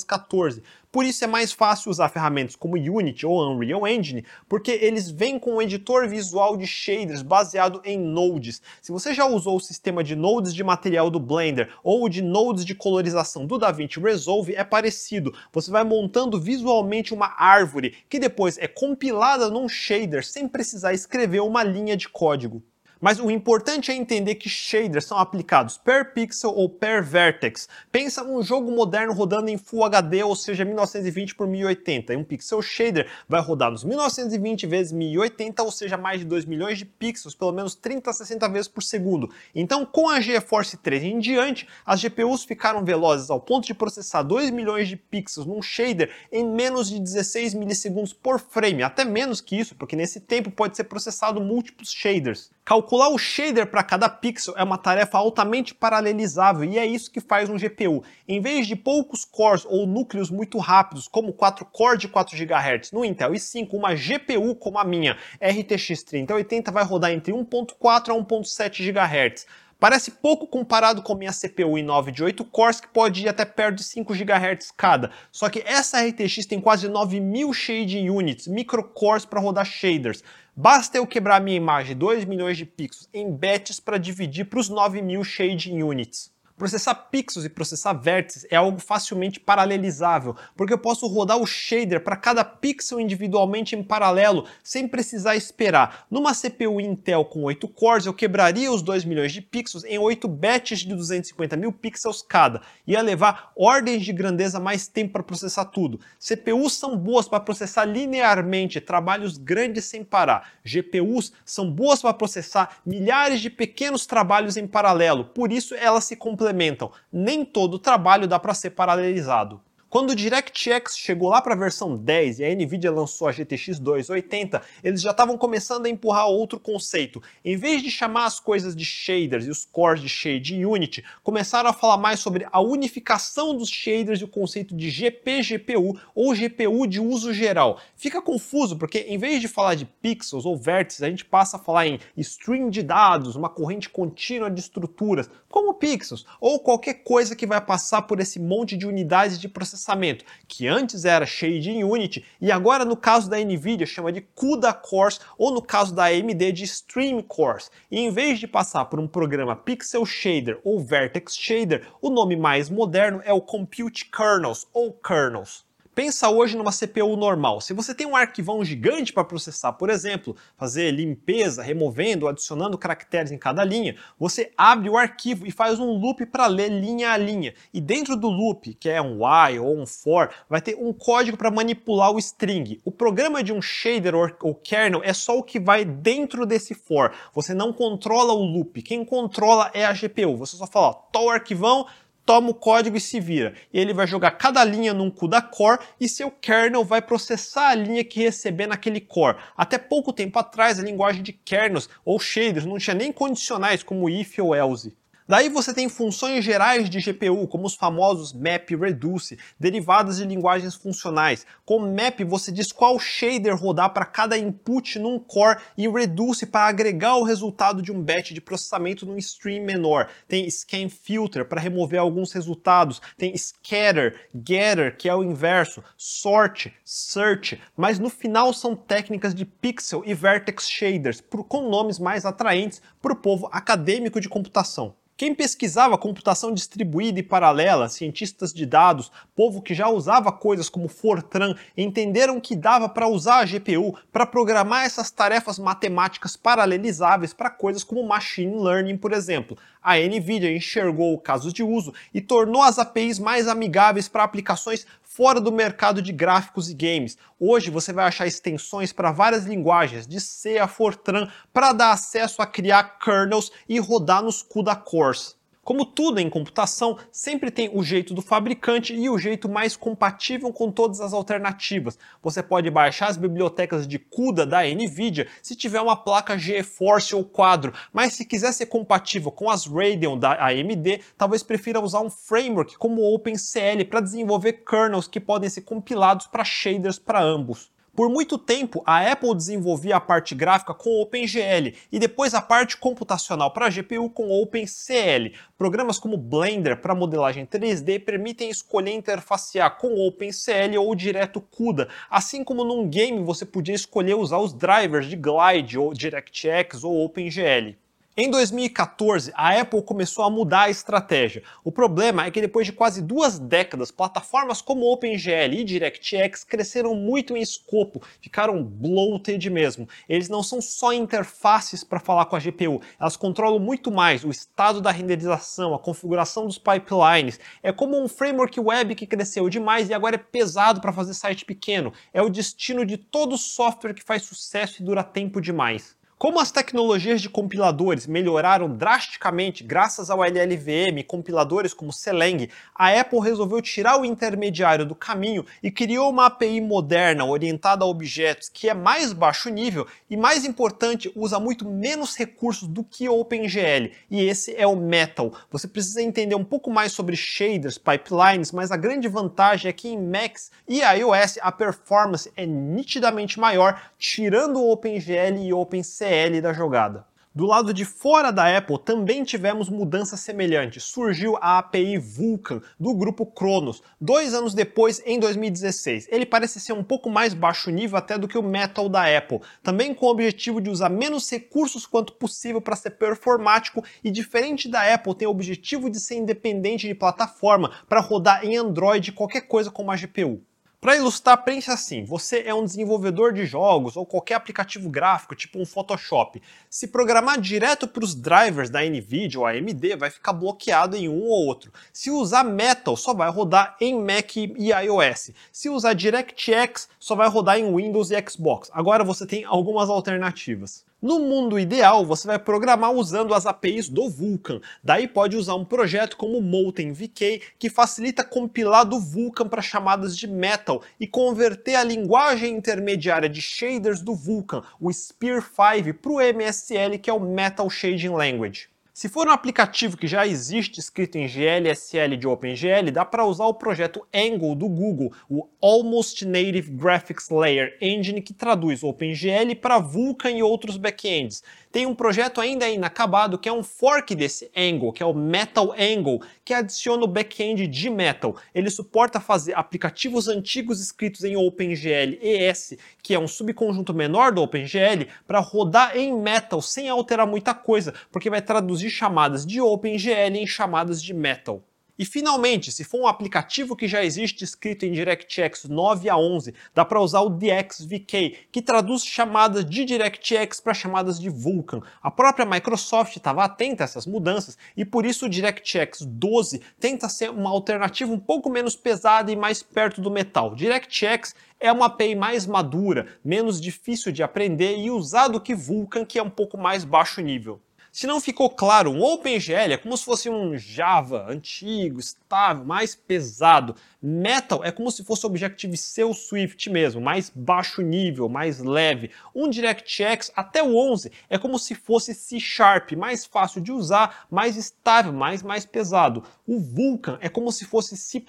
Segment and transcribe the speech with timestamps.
[0.06, 0.62] 14.
[0.96, 5.38] Por isso é mais fácil usar ferramentas como Unity ou Unreal Engine, porque eles vêm
[5.38, 8.62] com um editor visual de shaders baseado em nodes.
[8.82, 12.64] Se você já usou o sistema de nodes de material do Blender ou de nodes
[12.64, 15.36] de colorização do DaVinci Resolve, é parecido.
[15.52, 21.42] Você vai montando visualmente uma árvore que depois é compilada num shader sem precisar escrever
[21.42, 22.64] uma linha de código.
[23.00, 27.68] Mas o importante é entender que shaders são aplicados per pixel ou per vertex.
[27.92, 32.14] Pensa um jogo moderno rodando em Full HD, ou seja, 1920 por 1080.
[32.14, 36.46] E um pixel shader vai rodar nos 1920 vezes 1080, ou seja, mais de 2
[36.46, 39.30] milhões de pixels, pelo menos 30 a 60 vezes por segundo.
[39.54, 44.24] Então, com a GeForce 3 em diante, as GPUs ficaram velozes ao ponto de processar
[44.24, 49.42] 2 milhões de pixels num shader em menos de 16 milissegundos por frame, até menos
[49.42, 52.55] que isso, porque nesse tempo pode ser processado múltiplos shaders.
[52.66, 57.22] Calcular o shader para cada pixel é uma tarefa altamente paralelizável e é isso que
[57.22, 58.04] faz um GPU.
[58.28, 62.92] Em vez de poucos cores ou núcleos muito rápidos, como 4 cores de 4 GHz
[62.92, 68.16] no Intel i5, uma GPU como a minha RTX 3080 vai rodar entre 1.4 a
[68.16, 69.46] 1.7 GHz.
[69.78, 73.76] Parece pouco comparado com minha CPU i9 de 8 cores, que pode ir até perto
[73.76, 75.12] de 5 GHz cada.
[75.32, 80.24] Só que essa RTX tem quase 9000 shading units, microcores para rodar shaders.
[80.58, 84.70] Basta eu quebrar minha imagem 2 milhões de pixels em batches para dividir para os
[84.70, 86.34] 9000 shading units.
[86.58, 92.02] Processar pixels e processar vértices é algo facilmente paralelizável, porque eu posso rodar o shader
[92.02, 96.06] para cada pixel individualmente em paralelo, sem precisar esperar.
[96.10, 100.30] Numa CPU Intel com 8 cores, eu quebraria os 2 milhões de pixels em 8
[100.30, 102.62] batches de 250 mil pixels cada.
[102.88, 106.00] Ia levar ordens de grandeza mais tempo para processar tudo.
[106.18, 110.54] CPUs são boas para processar linearmente trabalhos grandes sem parar.
[110.64, 116.16] GPUs são boas para processar milhares de pequenos trabalhos em paralelo, por isso elas se
[116.16, 116.92] complementam complementam.
[117.12, 119.62] Nem todo trabalho dá para ser paralelizado.
[119.96, 123.80] Quando o DirectX chegou lá para a versão 10 e a Nvidia lançou a GTX
[123.80, 127.24] 280, eles já estavam começando a empurrar outro conceito.
[127.46, 131.02] Em vez de chamar as coisas de shaders e os cores de shade em Unity,
[131.24, 136.36] começaram a falar mais sobre a unificação dos shaders e o conceito de GP-GPU ou
[136.36, 137.80] GPU de uso geral.
[137.96, 141.60] Fica confuso porque em vez de falar de pixels ou vértices, a gente passa a
[141.62, 147.34] falar em stream de dados, uma corrente contínua de estruturas, como pixels, ou qualquer coisa
[147.34, 151.70] que vai passar por esse monte de unidades de processamento processamento, que antes era Shade
[151.70, 155.94] em Unity e agora no caso da Nvidia chama de CUDA Cores ou no caso
[155.94, 157.70] da AMD de Stream Cores.
[157.92, 162.36] E em vez de passar por um programa Pixel Shader ou Vertex Shader, o nome
[162.36, 165.64] mais moderno é o Compute Kernels ou Kernels.
[165.96, 167.62] Pensa hoje numa CPU normal.
[167.62, 173.32] Se você tem um arquivão gigante para processar, por exemplo, fazer limpeza, removendo, adicionando caracteres
[173.32, 177.18] em cada linha, você abre o arquivo e faz um loop para ler linha a
[177.18, 177.54] linha.
[177.74, 181.38] E dentro do loop, que é um while ou um for, vai ter um código
[181.38, 182.82] para manipular o string.
[182.84, 187.14] O programa de um shader ou kernel é só o que vai dentro desse for.
[187.34, 188.82] Você não controla o loop.
[188.82, 190.36] Quem controla é a GPU.
[190.36, 191.88] Você só fala, ó, o arquivão,
[192.26, 193.54] toma o código e se vira.
[193.72, 197.76] E ele vai jogar cada linha num CUDA core e seu kernel vai processar a
[197.76, 199.38] linha que receber naquele core.
[199.56, 204.10] Até pouco tempo atrás, a linguagem de kernels ou shaders não tinha nem condicionais como
[204.10, 204.96] if ou else.
[205.28, 210.76] Daí você tem funções gerais de GPU, como os famosos map reduce, derivadas de linguagens
[210.76, 211.48] funcionais.
[211.66, 216.68] Com map você diz qual shader rodar para cada input num core e reduce para
[216.68, 220.10] agregar o resultado de um batch de processamento num stream menor.
[220.28, 226.68] Tem scan filter para remover alguns resultados, tem scatter, getter, que é o inverso, sort,
[226.84, 231.20] search, mas no final são técnicas de pixel e vertex shaders,
[231.50, 234.96] com nomes mais atraentes para o povo acadêmico de computação.
[235.18, 240.90] Quem pesquisava computação distribuída e paralela, cientistas de dados, povo que já usava coisas como
[240.90, 247.50] Fortran, entenderam que dava para usar a GPU para programar essas tarefas matemáticas paralelizáveis para
[247.50, 249.58] coisas como machine learning, por exemplo.
[249.88, 255.40] A NVIDIA enxergou casos de uso e tornou as APIs mais amigáveis para aplicações fora
[255.40, 257.16] do mercado de gráficos e games.
[257.40, 262.42] Hoje você vai achar extensões para várias linguagens, de C a Fortran, para dar acesso
[262.42, 265.38] a criar kernels e rodar nos CUDA cores.
[265.66, 270.54] Como tudo em computação, sempre tem o jeito do fabricante e o jeito mais compatível
[270.54, 271.98] com todas as alternativas.
[272.22, 277.26] Você pode baixar as bibliotecas de CUDA da NVIDIA se tiver uma placa GeForce ou
[277.26, 282.12] Quadro, mas se quiser ser compatível com as Radeon da AMD, talvez prefira usar um
[282.12, 287.74] framework como OpenCL para desenvolver kernels que podem ser compilados para shaders para ambos.
[287.96, 292.76] Por muito tempo, a Apple desenvolvia a parte gráfica com OpenGL e depois a parte
[292.76, 295.32] computacional para GPU com OpenCL.
[295.58, 302.44] Programas como Blender para modelagem 3D permitem escolher interfacear com OpenCL ou direto CUDA, assim
[302.44, 307.78] como num game você podia escolher usar os drivers de Glide ou DirectX ou OpenGL.
[308.18, 311.44] Em 2014, a Apple começou a mudar a estratégia.
[311.66, 316.96] O problema é que depois de quase duas décadas, plataformas como OpenGL e DirectX cresceram
[316.96, 319.86] muito em escopo, ficaram bloated mesmo.
[320.08, 324.30] Eles não são só interfaces para falar com a GPU, elas controlam muito mais o
[324.30, 327.38] estado da renderização, a configuração dos pipelines.
[327.62, 331.44] É como um framework web que cresceu demais e agora é pesado para fazer site
[331.44, 331.92] pequeno.
[332.14, 335.98] É o destino de todo software que faz sucesso e dura tempo demais.
[336.18, 342.90] Como as tecnologias de compiladores melhoraram drasticamente graças ao LLVM e compiladores como Seleng, a
[342.98, 348.48] Apple resolveu tirar o intermediário do caminho e criou uma API moderna orientada a objetos
[348.48, 353.92] que é mais baixo nível e, mais importante, usa muito menos recursos do que OpenGL,
[354.10, 355.34] e esse é o Metal.
[355.52, 359.90] Você precisa entender um pouco mais sobre shaders, pipelines, mas a grande vantagem é que
[359.90, 366.40] em Macs e iOS a performance é nitidamente maior, tirando o OpenGL e OpenCL CL
[366.40, 367.08] da jogada.
[367.34, 370.84] Do lado de fora da Apple também tivemos mudanças semelhantes.
[370.84, 376.08] Surgiu a API Vulkan do grupo Cronos, dois anos depois, em 2016.
[376.10, 379.42] Ele parece ser um pouco mais baixo nível até do que o Metal da Apple,
[379.62, 384.70] também com o objetivo de usar menos recursos quanto possível para ser performático e diferente
[384.70, 389.42] da Apple tem o objetivo de ser independente de plataforma para rodar em Android qualquer
[389.42, 390.42] coisa com uma GPU.
[390.80, 395.60] Para ilustrar, pense assim: você é um desenvolvedor de jogos ou qualquer aplicativo gráfico, tipo
[395.60, 396.42] um Photoshop.
[396.70, 401.24] Se programar direto para os drivers da Nvidia ou AMD, vai ficar bloqueado em um
[401.24, 401.72] ou outro.
[401.92, 405.32] Se usar Metal, só vai rodar em Mac e iOS.
[405.52, 408.70] Se usar DirectX, só vai rodar em Windows e Xbox.
[408.74, 410.86] Agora você tem algumas alternativas.
[411.02, 414.62] No mundo ideal, você vai programar usando as APIs do Vulkan.
[414.82, 420.18] Daí pode usar um projeto como Molten VK, que facilita compilar do Vulkan para chamadas
[420.18, 426.12] de Metal e converter a linguagem intermediária de shaders do Vulkan, o Spear 5, para
[426.12, 428.70] o MSL, que é o Metal Shading Language.
[428.98, 433.46] Se for um aplicativo que já existe escrito em GLSL de OpenGL, dá para usar
[433.46, 439.80] o projeto Angle do Google, o Almost Native Graphics Layer Engine, que traduz OpenGL para
[439.80, 441.44] Vulkan e outros backends.
[441.76, 445.74] Tem um projeto ainda inacabado que é um fork desse Angle, que é o Metal
[445.74, 448.34] Angle, que adiciona o backend de Metal.
[448.54, 454.42] Ele suporta fazer aplicativos antigos escritos em OpenGL ES, que é um subconjunto menor do
[454.42, 460.34] OpenGL, para rodar em Metal sem alterar muita coisa, porque vai traduzir chamadas de OpenGL
[460.34, 461.62] em chamadas de Metal.
[461.98, 466.54] E finalmente, se for um aplicativo que já existe escrito em DirectX 9 a 11,
[466.74, 471.82] dá para usar o DXVK, que traduz chamadas de DirectX para chamadas de Vulkan.
[472.04, 477.08] A própria Microsoft estava atenta a essas mudanças e por isso o DirectX 12 tenta
[477.08, 480.54] ser uma alternativa um pouco menos pesada e mais perto do metal.
[480.54, 486.04] DirectX é uma API mais madura, menos difícil de aprender e usar do que Vulkan,
[486.04, 487.62] que é um pouco mais baixo nível.
[487.96, 492.94] Se não ficou claro, um OpenGL é como se fosse um Java antigo, estável, mais
[492.94, 493.74] pesado.
[494.08, 499.10] Metal é como se fosse Objective-C ou Swift mesmo, mais baixo nível, mais leve.
[499.34, 504.28] Um DirectX até o 11 é como se fosse C Sharp, mais fácil de usar,
[504.30, 506.24] mais estável, mais, mais pesado.
[506.46, 508.24] O Vulkan é como se fosse C++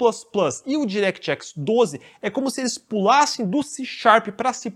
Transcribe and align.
e 0.65 0.79
o 0.79 0.87
DirectX 0.87 1.53
12 1.55 2.01
é 2.23 2.31
como 2.31 2.51
se 2.51 2.63
eles 2.63 2.79
pulassem 2.79 3.45
do 3.45 3.63
C 3.63 3.85
Sharp 3.85 4.29
para 4.29 4.55
C++ 4.55 4.73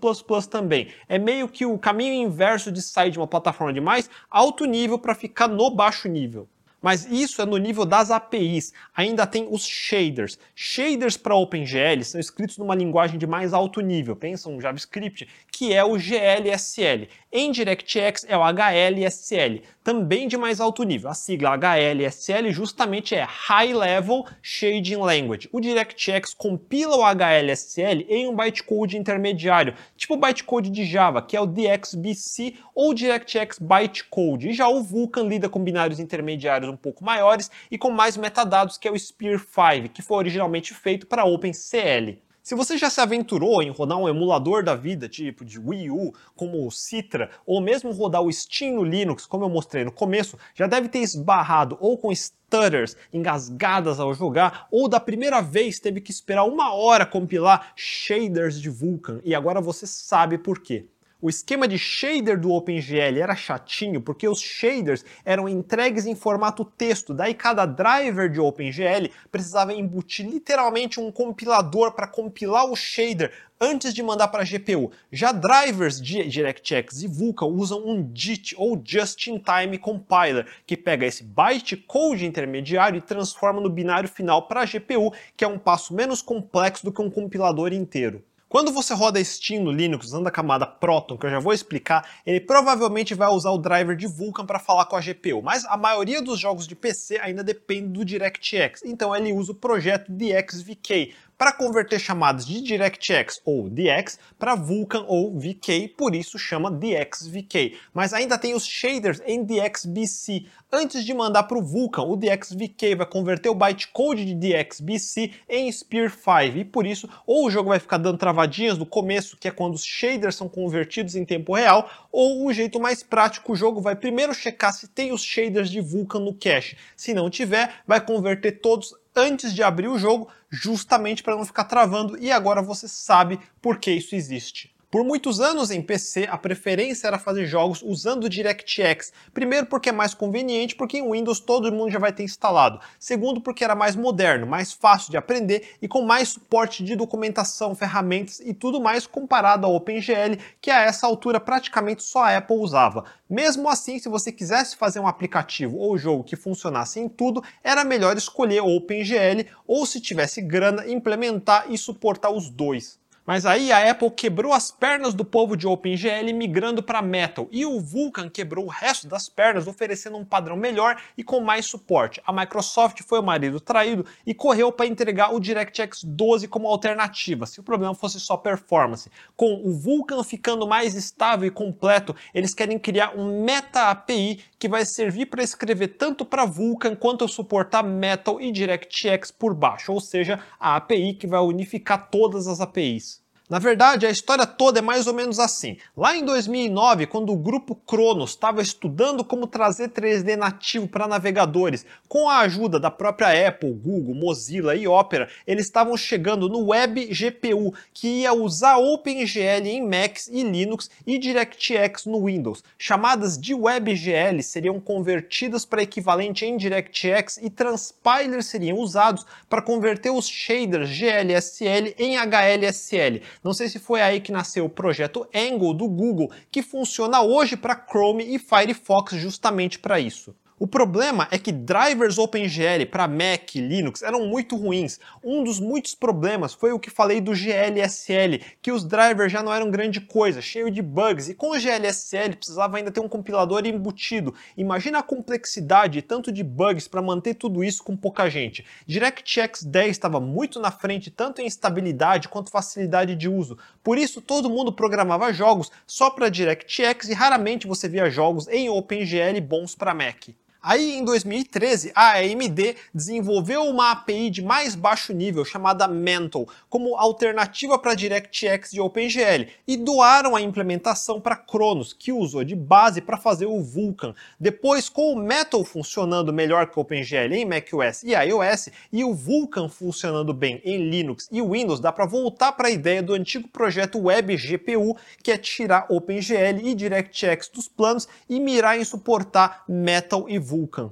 também. 0.50 0.88
É 1.08 1.18
meio 1.18 1.48
que 1.48 1.64
o 1.64 1.78
caminho 1.78 2.12
inverso 2.12 2.70
de 2.70 2.82
sair 2.82 3.10
de 3.10 3.18
uma 3.18 3.26
plataforma 3.26 3.72
de 3.72 3.80
mais 3.80 4.10
alto 4.30 4.66
nível 4.66 4.98
para 4.98 5.14
ficar 5.14 5.48
no 5.48 5.70
baixo 5.70 6.08
nível. 6.08 6.46
Mas 6.80 7.06
isso 7.10 7.42
é 7.42 7.46
no 7.46 7.58
nível 7.58 7.84
das 7.84 8.10
APIs. 8.10 8.72
Ainda 8.96 9.26
tem 9.26 9.46
os 9.50 9.66
shaders. 9.66 10.38
Shaders 10.54 11.16
para 11.16 11.34
OpenGL 11.34 12.02
são 12.02 12.20
escritos 12.20 12.56
numa 12.56 12.74
linguagem 12.74 13.18
de 13.18 13.26
mais 13.26 13.52
alto 13.52 13.80
nível, 13.80 14.16
pensam 14.16 14.54
um 14.54 14.60
JavaScript, 14.60 15.28
que 15.52 15.74
é 15.74 15.84
o 15.84 15.98
GLSL. 15.98 17.08
Em 17.32 17.52
DirectX 17.52 18.24
é 18.28 18.36
o 18.36 18.42
HLSL, 18.42 19.62
também 19.84 20.26
de 20.26 20.36
mais 20.36 20.60
alto 20.60 20.82
nível. 20.82 21.10
A 21.10 21.14
sigla 21.14 21.56
HLSL 21.56 22.50
justamente 22.50 23.14
é 23.14 23.24
High 23.28 23.74
Level 23.74 24.24
Shading 24.42 24.96
Language. 24.96 25.48
O 25.52 25.60
DirectX 25.60 26.34
compila 26.34 26.96
o 26.96 27.04
HLSL 27.04 28.06
em 28.08 28.26
um 28.26 28.34
bytecode 28.34 28.96
intermediário, 28.96 29.74
tipo 29.96 30.14
o 30.14 30.16
bytecode 30.16 30.70
de 30.70 30.84
Java, 30.84 31.22
que 31.22 31.36
é 31.36 31.40
o 31.40 31.46
DXBC 31.46 32.54
ou 32.74 32.94
DirectX 32.94 33.58
Bytecode. 33.58 34.48
E 34.48 34.52
já 34.52 34.66
o 34.66 34.82
Vulkan 34.82 35.22
lida 35.24 35.48
com 35.48 35.62
binários 35.62 36.00
intermediários 36.00 36.69
um 36.70 36.76
pouco 36.76 37.04
maiores 37.04 37.50
e 37.70 37.76
com 37.76 37.90
mais 37.90 38.16
metadados 38.16 38.78
que 38.78 38.88
é 38.88 38.90
o 38.90 38.98
Spear 38.98 39.38
5, 39.38 39.88
que 39.92 40.02
foi 40.02 40.18
originalmente 40.18 40.72
feito 40.74 41.06
para 41.06 41.24
OpenCL. 41.24 42.18
Se 42.42 42.54
você 42.54 42.78
já 42.78 42.88
se 42.88 43.00
aventurou 43.00 43.62
em 43.62 43.70
rodar 43.70 43.98
um 43.98 44.08
emulador 44.08 44.64
da 44.64 44.74
vida, 44.74 45.08
tipo 45.08 45.44
de 45.44 45.58
Wii 45.58 45.90
U, 45.90 46.14
como 46.34 46.66
o 46.66 46.70
Citra, 46.70 47.30
ou 47.44 47.60
mesmo 47.60 47.92
rodar 47.92 48.22
o 48.22 48.32
Steam 48.32 48.76
no 48.76 48.82
Linux, 48.82 49.26
como 49.26 49.44
eu 49.44 49.48
mostrei 49.50 49.84
no 49.84 49.92
começo, 49.92 50.38
já 50.54 50.66
deve 50.66 50.88
ter 50.88 51.00
esbarrado 51.00 51.76
ou 51.80 51.98
com 51.98 52.14
stutters, 52.14 52.96
engasgadas 53.12 54.00
ao 54.00 54.14
jogar, 54.14 54.66
ou 54.70 54.88
da 54.88 54.98
primeira 54.98 55.42
vez 55.42 55.78
teve 55.78 56.00
que 56.00 56.10
esperar 56.10 56.44
uma 56.44 56.74
hora 56.74 57.04
compilar 57.04 57.72
shaders 57.76 58.60
de 58.60 58.70
Vulkan, 58.70 59.20
e 59.22 59.34
agora 59.34 59.60
você 59.60 59.86
sabe 59.86 60.38
por 60.38 60.60
quê. 60.60 60.86
O 61.22 61.28
esquema 61.28 61.68
de 61.68 61.76
shader 61.76 62.40
do 62.40 62.50
OpenGL 62.50 63.20
era 63.20 63.36
chatinho 63.36 64.00
porque 64.00 64.26
os 64.26 64.40
shaders 64.40 65.04
eram 65.22 65.46
entregues 65.46 66.06
em 66.06 66.14
formato 66.14 66.64
texto, 66.64 67.12
daí 67.12 67.34
cada 67.34 67.66
driver 67.66 68.30
de 68.30 68.40
OpenGL 68.40 69.10
precisava 69.30 69.74
embutir 69.74 70.26
literalmente 70.26 70.98
um 70.98 71.12
compilador 71.12 71.92
para 71.92 72.06
compilar 72.06 72.64
o 72.64 72.74
shader 72.74 73.30
antes 73.60 73.92
de 73.92 74.02
mandar 74.02 74.28
para 74.28 74.42
a 74.42 74.46
GPU. 74.46 74.90
Já 75.12 75.30
drivers 75.30 76.00
de 76.00 76.26
DirectX 76.26 77.02
e 77.02 77.06
Vulkan 77.06 77.48
usam 77.48 77.86
um 77.86 78.10
JIT 78.14 78.54
ou 78.56 78.80
Just-in-Time 78.82 79.76
Compiler, 79.76 80.46
que 80.66 80.74
pega 80.74 81.04
esse 81.04 81.22
bytecode 81.22 82.24
intermediário 82.24 82.96
e 82.96 83.02
transforma 83.02 83.60
no 83.60 83.68
binário 83.68 84.08
final 84.08 84.48
para 84.48 84.62
a 84.62 84.64
GPU, 84.64 85.12
que 85.36 85.44
é 85.44 85.48
um 85.48 85.58
passo 85.58 85.92
menos 85.92 86.22
complexo 86.22 86.86
do 86.86 86.92
que 86.92 87.02
um 87.02 87.10
compilador 87.10 87.74
inteiro. 87.74 88.24
Quando 88.50 88.72
você 88.72 88.92
roda 88.92 89.22
Steam 89.22 89.62
no 89.62 89.70
Linux 89.70 90.06
usando 90.06 90.26
a 90.26 90.30
camada 90.30 90.66
Proton, 90.66 91.16
que 91.16 91.24
eu 91.24 91.30
já 91.30 91.38
vou 91.38 91.52
explicar, 91.52 92.04
ele 92.26 92.40
provavelmente 92.40 93.14
vai 93.14 93.28
usar 93.28 93.52
o 93.52 93.58
driver 93.58 93.94
de 93.94 94.08
Vulkan 94.08 94.44
para 94.44 94.58
falar 94.58 94.86
com 94.86 94.96
a 94.96 95.00
GPU, 95.00 95.40
mas 95.40 95.64
a 95.66 95.76
maioria 95.76 96.20
dos 96.20 96.40
jogos 96.40 96.66
de 96.66 96.74
PC 96.74 97.20
ainda 97.20 97.44
depende 97.44 97.90
do 97.90 98.04
DirectX, 98.04 98.82
então 98.84 99.14
ele 99.14 99.32
usa 99.32 99.52
o 99.52 99.54
projeto 99.54 100.10
DXVK 100.10 101.14
para 101.40 101.52
converter 101.52 101.98
chamadas 101.98 102.44
de 102.44 102.60
DirectX 102.60 103.40
ou 103.46 103.70
DX 103.70 104.18
para 104.38 104.54
Vulkan 104.54 105.06
ou 105.08 105.34
VK, 105.38 105.88
por 105.96 106.14
isso 106.14 106.38
chama 106.38 106.70
DXVK. 106.70 107.78
Mas 107.94 108.12
ainda 108.12 108.36
tem 108.36 108.52
os 108.52 108.66
shaders 108.66 109.22
em 109.24 109.42
DXBC. 109.42 110.44
Antes 110.70 111.02
de 111.02 111.14
mandar 111.14 111.44
para 111.44 111.56
o 111.56 111.62
Vulkan, 111.62 112.02
o 112.02 112.14
DXVK 112.14 112.94
vai 112.94 113.06
converter 113.06 113.48
o 113.48 113.54
bytecode 113.54 114.26
de 114.26 114.34
DXBC 114.34 115.30
em 115.48 115.72
Spear 115.72 116.10
5 116.10 116.58
e 116.58 116.64
por 116.64 116.86
isso 116.86 117.08
ou 117.26 117.46
o 117.46 117.50
jogo 117.50 117.70
vai 117.70 117.78
ficar 117.78 117.96
dando 117.96 118.18
travadinhas 118.18 118.76
no 118.76 118.84
começo, 118.84 119.38
que 119.38 119.48
é 119.48 119.50
quando 119.50 119.72
os 119.72 119.84
shaders 119.84 120.36
são 120.36 120.46
convertidos 120.46 121.16
em 121.16 121.24
tempo 121.24 121.54
real, 121.54 121.90
ou 122.12 122.46
o 122.46 122.52
jeito 122.52 122.78
mais 122.78 123.02
prático, 123.02 123.52
o 123.52 123.56
jogo 123.56 123.80
vai 123.80 123.96
primeiro 123.96 124.34
checar 124.34 124.74
se 124.74 124.88
tem 124.88 125.10
os 125.10 125.24
shaders 125.24 125.70
de 125.70 125.80
Vulkan 125.80 126.20
no 126.20 126.34
cache. 126.34 126.76
Se 126.94 127.14
não 127.14 127.30
tiver, 127.30 127.76
vai 127.86 128.00
converter 128.00 128.60
todos 128.60 128.94
antes 129.14 129.54
de 129.54 129.62
abrir 129.62 129.88
o 129.88 129.98
jogo, 129.98 130.28
justamente 130.50 131.22
para 131.22 131.36
não 131.36 131.44
ficar 131.44 131.64
travando, 131.64 132.16
e 132.18 132.30
agora 132.30 132.62
você 132.62 132.88
sabe 132.88 133.40
por 133.60 133.78
que 133.78 133.90
isso 133.90 134.14
existe. 134.14 134.74
Por 134.90 135.04
muitos 135.04 135.38
anos 135.38 135.70
em 135.70 135.80
PC, 135.80 136.26
a 136.28 136.36
preferência 136.36 137.06
era 137.06 137.16
fazer 137.16 137.46
jogos 137.46 137.80
usando 137.80 138.28
DirectX. 138.28 139.12
Primeiro 139.32 139.66
porque 139.66 139.90
é 139.90 139.92
mais 139.92 140.14
conveniente, 140.14 140.74
porque 140.74 140.98
em 140.98 141.08
Windows 141.08 141.38
todo 141.38 141.70
mundo 141.70 141.92
já 141.92 142.00
vai 142.00 142.12
ter 142.12 142.24
instalado. 142.24 142.80
Segundo 142.98 143.40
porque 143.40 143.62
era 143.62 143.76
mais 143.76 143.94
moderno, 143.94 144.48
mais 144.48 144.72
fácil 144.72 145.12
de 145.12 145.16
aprender 145.16 145.76
e 145.80 145.86
com 145.86 146.02
mais 146.02 146.30
suporte 146.30 146.82
de 146.82 146.96
documentação, 146.96 147.72
ferramentas 147.72 148.40
e 148.40 148.52
tudo 148.52 148.80
mais 148.80 149.06
comparado 149.06 149.64
ao 149.64 149.76
OpenGL, 149.76 150.36
que 150.60 150.72
a 150.72 150.80
essa 150.80 151.06
altura 151.06 151.38
praticamente 151.38 152.02
só 152.02 152.24
a 152.24 152.38
Apple 152.38 152.56
usava. 152.56 153.04
Mesmo 153.28 153.68
assim, 153.68 153.96
se 153.96 154.08
você 154.08 154.32
quisesse 154.32 154.74
fazer 154.74 154.98
um 154.98 155.06
aplicativo 155.06 155.78
ou 155.78 155.96
jogo 155.96 156.24
que 156.24 156.34
funcionasse 156.34 156.98
em 156.98 157.08
tudo, 157.08 157.44
era 157.62 157.84
melhor 157.84 158.16
escolher 158.16 158.60
o 158.60 158.74
OpenGL 158.74 159.46
ou 159.68 159.86
se 159.86 160.00
tivesse 160.00 160.42
grana, 160.42 160.84
implementar 160.90 161.66
e 161.70 161.78
suportar 161.78 162.30
os 162.30 162.50
dois. 162.50 162.99
Mas 163.30 163.46
aí 163.46 163.70
a 163.70 163.88
Apple 163.88 164.10
quebrou 164.10 164.52
as 164.52 164.72
pernas 164.72 165.14
do 165.14 165.24
povo 165.24 165.56
de 165.56 165.64
OpenGL 165.64 166.34
migrando 166.34 166.82
para 166.82 167.00
Metal 167.00 167.46
e 167.52 167.64
o 167.64 167.78
Vulkan 167.78 168.28
quebrou 168.28 168.64
o 168.64 168.68
resto 168.68 169.06
das 169.06 169.28
pernas, 169.28 169.68
oferecendo 169.68 170.16
um 170.16 170.24
padrão 170.24 170.56
melhor 170.56 171.00
e 171.16 171.22
com 171.22 171.40
mais 171.40 171.66
suporte. 171.66 172.20
A 172.26 172.32
Microsoft 172.32 173.02
foi 173.04 173.20
o 173.20 173.22
marido 173.22 173.60
traído 173.60 174.04
e 174.26 174.34
correu 174.34 174.72
para 174.72 174.86
entregar 174.86 175.32
o 175.32 175.38
DirectX 175.38 176.02
12 176.02 176.48
como 176.48 176.66
alternativa, 176.66 177.46
se 177.46 177.60
o 177.60 177.62
problema 177.62 177.94
fosse 177.94 178.18
só 178.18 178.36
performance. 178.36 179.08
Com 179.36 179.62
o 179.64 179.72
Vulkan 179.78 180.24
ficando 180.24 180.66
mais 180.66 180.96
estável 180.96 181.46
e 181.46 181.52
completo, 181.52 182.16
eles 182.34 182.52
querem 182.52 182.80
criar 182.80 183.16
um 183.16 183.44
Meta 183.44 183.90
API 183.90 184.42
que 184.58 184.68
vai 184.68 184.84
servir 184.84 185.26
para 185.26 185.44
escrever 185.44 185.96
tanto 185.96 186.24
para 186.24 186.44
Vulkan 186.44 186.96
quanto 186.96 187.28
suportar 187.28 187.84
Metal 187.84 188.40
e 188.40 188.50
DirectX 188.50 189.30
por 189.30 189.54
baixo, 189.54 189.92
ou 189.92 190.00
seja, 190.00 190.40
a 190.58 190.74
API 190.74 191.14
que 191.14 191.28
vai 191.28 191.40
unificar 191.40 192.10
todas 192.10 192.48
as 192.48 192.60
APIs. 192.60 193.19
Na 193.50 193.58
verdade, 193.58 194.06
a 194.06 194.10
história 194.10 194.46
toda 194.46 194.78
é 194.78 194.82
mais 194.82 195.08
ou 195.08 195.12
menos 195.12 195.40
assim. 195.40 195.76
Lá 195.96 196.16
em 196.16 196.24
2009, 196.24 197.06
quando 197.06 197.32
o 197.32 197.36
grupo 197.36 197.74
Cronos 197.74 198.30
estava 198.30 198.62
estudando 198.62 199.24
como 199.24 199.48
trazer 199.48 199.88
3D 199.88 200.36
nativo 200.36 200.86
para 200.86 201.08
navegadores, 201.08 201.84
com 202.06 202.28
a 202.28 202.38
ajuda 202.42 202.78
da 202.78 202.92
própria 202.92 203.48
Apple, 203.48 203.72
Google, 203.72 204.14
Mozilla 204.14 204.76
e 204.76 204.86
Opera, 204.86 205.28
eles 205.44 205.66
estavam 205.66 205.96
chegando 205.96 206.48
no 206.48 206.68
Web 206.68 207.06
GPU, 207.06 207.74
que 207.92 208.20
ia 208.20 208.32
usar 208.32 208.76
OpenGL 208.76 209.66
em 209.66 209.84
Macs 209.84 210.28
e 210.28 210.44
Linux 210.44 210.88
e 211.04 211.18
DirectX 211.18 212.06
no 212.06 212.26
Windows. 212.26 212.62
Chamadas 212.78 213.36
de 213.36 213.52
WebGL 213.52 214.44
seriam 214.44 214.78
convertidas 214.78 215.64
para 215.64 215.82
equivalente 215.82 216.46
em 216.46 216.56
DirectX 216.56 217.38
e 217.42 217.50
transpilers 217.50 218.46
seriam 218.46 218.78
usados 218.78 219.26
para 219.48 219.60
converter 219.60 220.10
os 220.10 220.28
shaders 220.28 220.88
GLSL 220.88 221.96
em 221.98 222.16
HLSL 222.16 223.20
não 223.42 223.52
sei 223.52 223.68
se 223.68 223.78
foi 223.78 224.02
aí 224.02 224.20
que 224.20 224.32
nasceu 224.32 224.64
o 224.66 224.70
projeto 224.70 225.26
Angle 225.34 225.74
do 225.74 225.88
Google, 225.88 226.30
que 226.50 226.62
funciona 226.62 227.22
hoje 227.22 227.56
para 227.56 227.86
Chrome 227.88 228.34
e 228.34 228.38
Firefox 228.38 229.14
justamente 229.14 229.78
para 229.78 229.98
isso. 229.98 230.34
O 230.62 230.66
problema 230.66 231.26
é 231.30 231.38
que 231.38 231.52
drivers 231.52 232.18
OpenGL 232.18 232.84
para 232.90 233.08
Mac 233.08 233.54
e 233.54 233.62
Linux 233.62 234.02
eram 234.02 234.26
muito 234.26 234.56
ruins. 234.56 235.00
Um 235.24 235.42
dos 235.42 235.58
muitos 235.58 235.94
problemas 235.94 236.52
foi 236.52 236.70
o 236.70 236.78
que 236.78 236.90
falei 236.90 237.18
do 237.18 237.32
GLSL, 237.32 238.38
que 238.60 238.70
os 238.70 238.84
drivers 238.84 239.32
já 239.32 239.42
não 239.42 239.54
eram 239.54 239.70
grande 239.70 240.02
coisa, 240.02 240.42
cheio 240.42 240.70
de 240.70 240.82
bugs, 240.82 241.30
e 241.30 241.34
com 241.34 241.52
o 241.52 241.58
GLSL 241.58 242.36
precisava 242.36 242.76
ainda 242.76 242.90
ter 242.90 243.00
um 243.00 243.08
compilador 243.08 243.64
embutido. 243.64 244.34
Imagina 244.54 244.98
a 244.98 245.02
complexidade 245.02 246.02
tanto 246.02 246.30
de 246.30 246.44
bugs 246.44 246.86
para 246.86 247.00
manter 247.00 247.36
tudo 247.36 247.64
isso 247.64 247.82
com 247.82 247.96
pouca 247.96 248.28
gente. 248.28 248.62
DirectX 248.86 249.62
10 249.62 249.90
estava 249.92 250.20
muito 250.20 250.60
na 250.60 250.70
frente 250.70 251.10
tanto 251.10 251.40
em 251.40 251.46
estabilidade 251.46 252.28
quanto 252.28 252.50
facilidade 252.50 253.16
de 253.16 253.30
uso. 253.30 253.56
Por 253.82 253.96
isso 253.96 254.20
todo 254.20 254.50
mundo 254.50 254.74
programava 254.74 255.32
jogos 255.32 255.72
só 255.86 256.10
para 256.10 256.28
DirectX 256.28 257.08
e 257.08 257.14
raramente 257.14 257.66
você 257.66 257.88
via 257.88 258.10
jogos 258.10 258.46
em 258.48 258.68
OpenGL 258.68 259.40
bons 259.40 259.74
para 259.74 259.94
Mac. 259.94 260.28
Aí 260.62 260.98
em 260.98 261.04
2013, 261.06 261.90
a 261.94 262.18
AMD 262.18 262.76
desenvolveu 262.94 263.62
uma 263.62 263.92
API 263.92 264.28
de 264.28 264.42
mais 264.42 264.74
baixo 264.74 265.10
nível 265.10 265.42
chamada 265.42 265.88
Mantle, 265.88 266.46
como 266.68 266.96
alternativa 266.96 267.78
para 267.78 267.94
DirectX 267.94 268.70
de 268.70 268.78
OpenGL, 268.78 269.48
e 269.66 269.78
doaram 269.78 270.36
a 270.36 270.42
implementação 270.42 271.18
para 271.18 271.34
Cronos, 271.34 271.94
que 271.94 272.12
usou 272.12 272.44
de 272.44 272.54
base 272.54 273.00
para 273.00 273.16
fazer 273.16 273.46
o 273.46 273.62
Vulkan. 273.62 274.14
Depois, 274.38 274.90
com 274.90 275.14
o 275.14 275.16
Metal 275.16 275.64
funcionando 275.64 276.30
melhor 276.30 276.66
que 276.66 276.78
o 276.78 276.82
OpenGL 276.82 277.32
em 277.32 277.46
macOS 277.46 278.02
e 278.02 278.12
iOS, 278.12 278.68
e 278.92 279.02
o 279.02 279.14
Vulkan 279.14 279.66
funcionando 279.66 280.34
bem 280.34 280.60
em 280.62 280.90
Linux 280.90 281.26
e 281.32 281.40
Windows, 281.40 281.80
dá 281.80 281.90
para 281.90 282.04
voltar 282.04 282.52
para 282.52 282.68
a 282.68 282.70
ideia 282.70 283.02
do 283.02 283.14
antigo 283.14 283.48
projeto 283.48 283.98
Web 283.98 284.36
GPU, 284.36 284.94
que 285.22 285.32
é 285.32 285.38
tirar 285.38 285.86
OpenGL 285.88 286.60
e 286.62 286.74
DirectX 286.74 287.48
dos 287.48 287.66
planos 287.66 288.06
e 288.28 288.38
mirar 288.38 288.78
em 288.78 288.84
suportar 288.84 289.64
Metal 289.66 290.28
e 290.28 290.38
Vulkan 290.38 290.49
Vulkan. 290.50 290.90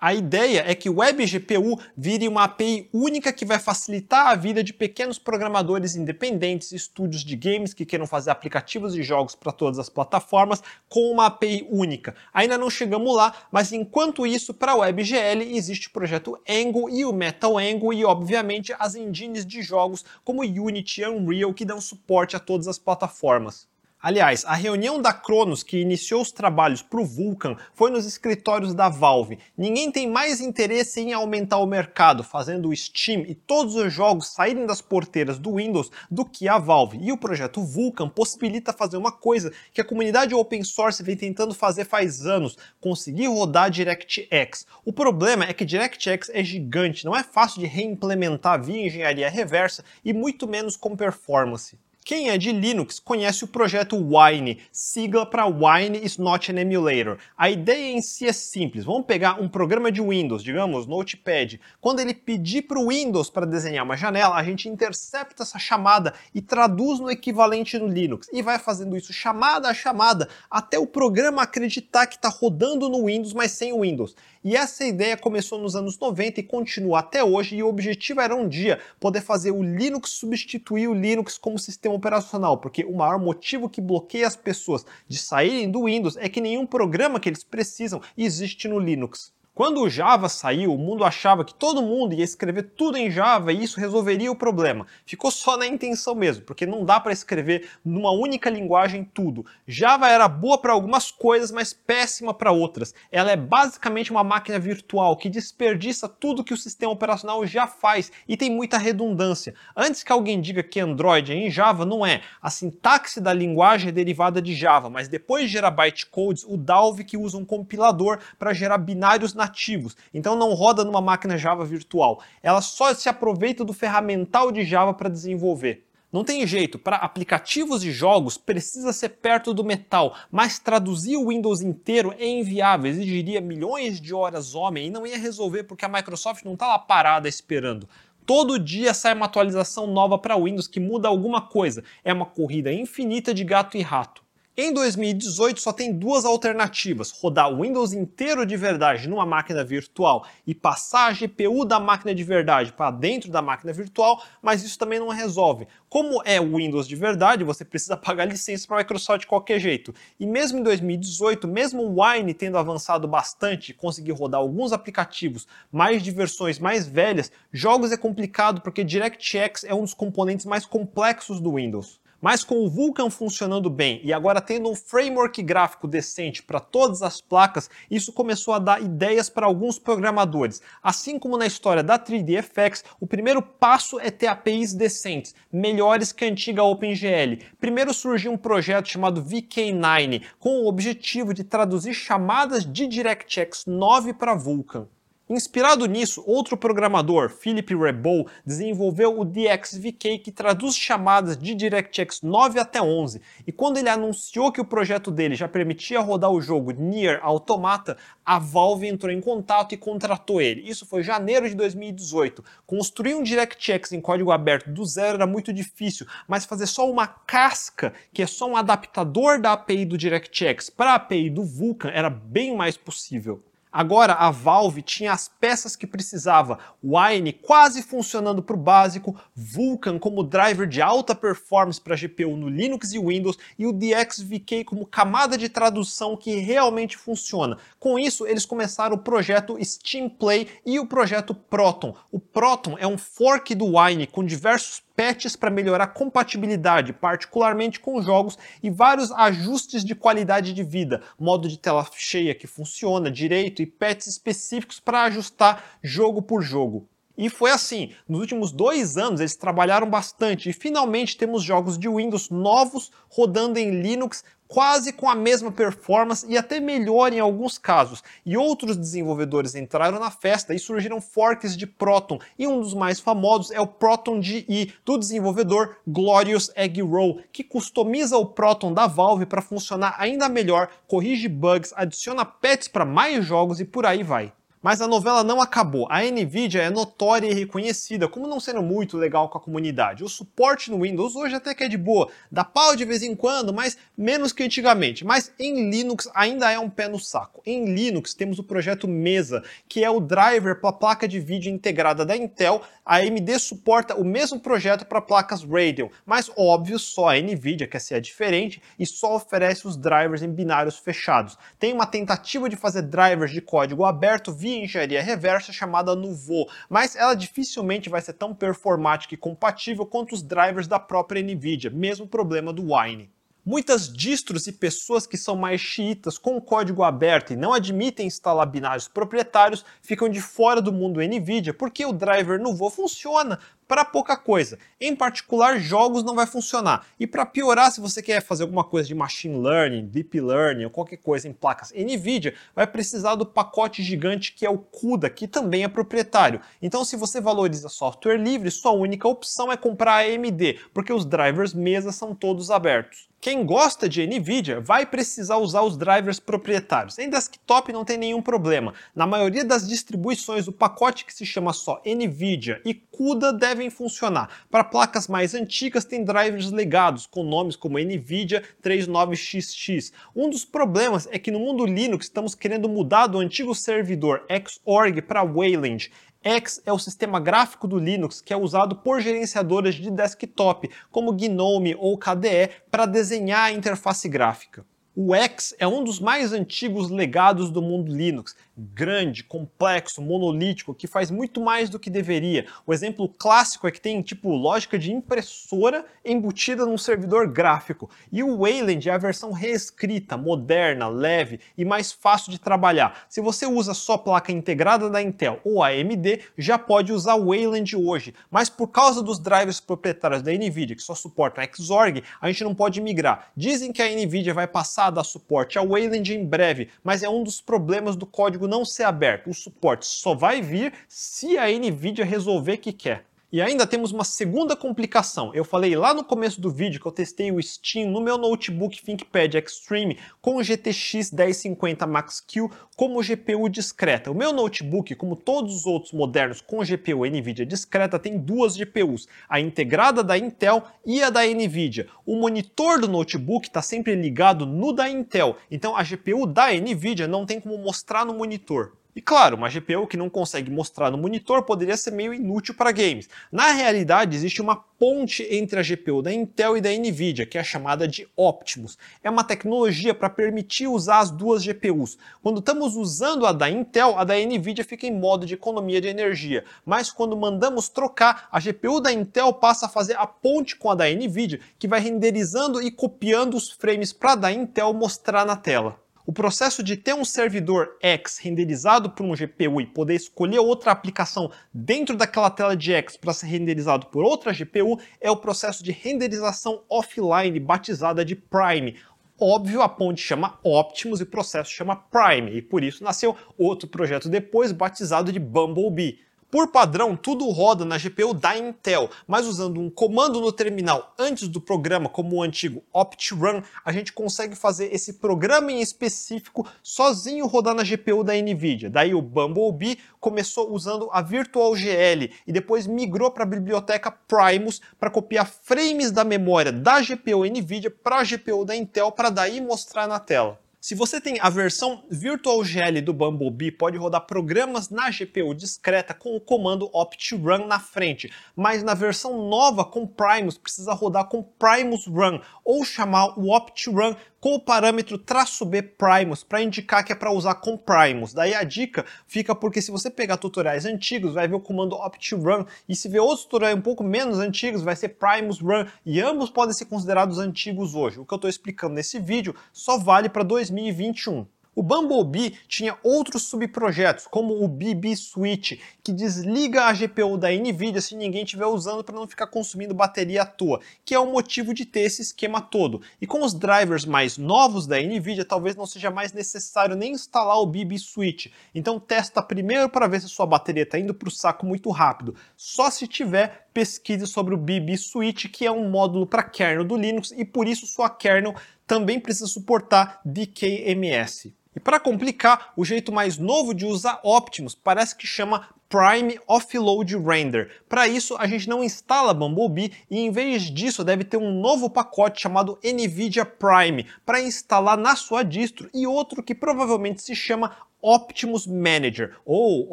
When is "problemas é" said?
370.46-371.18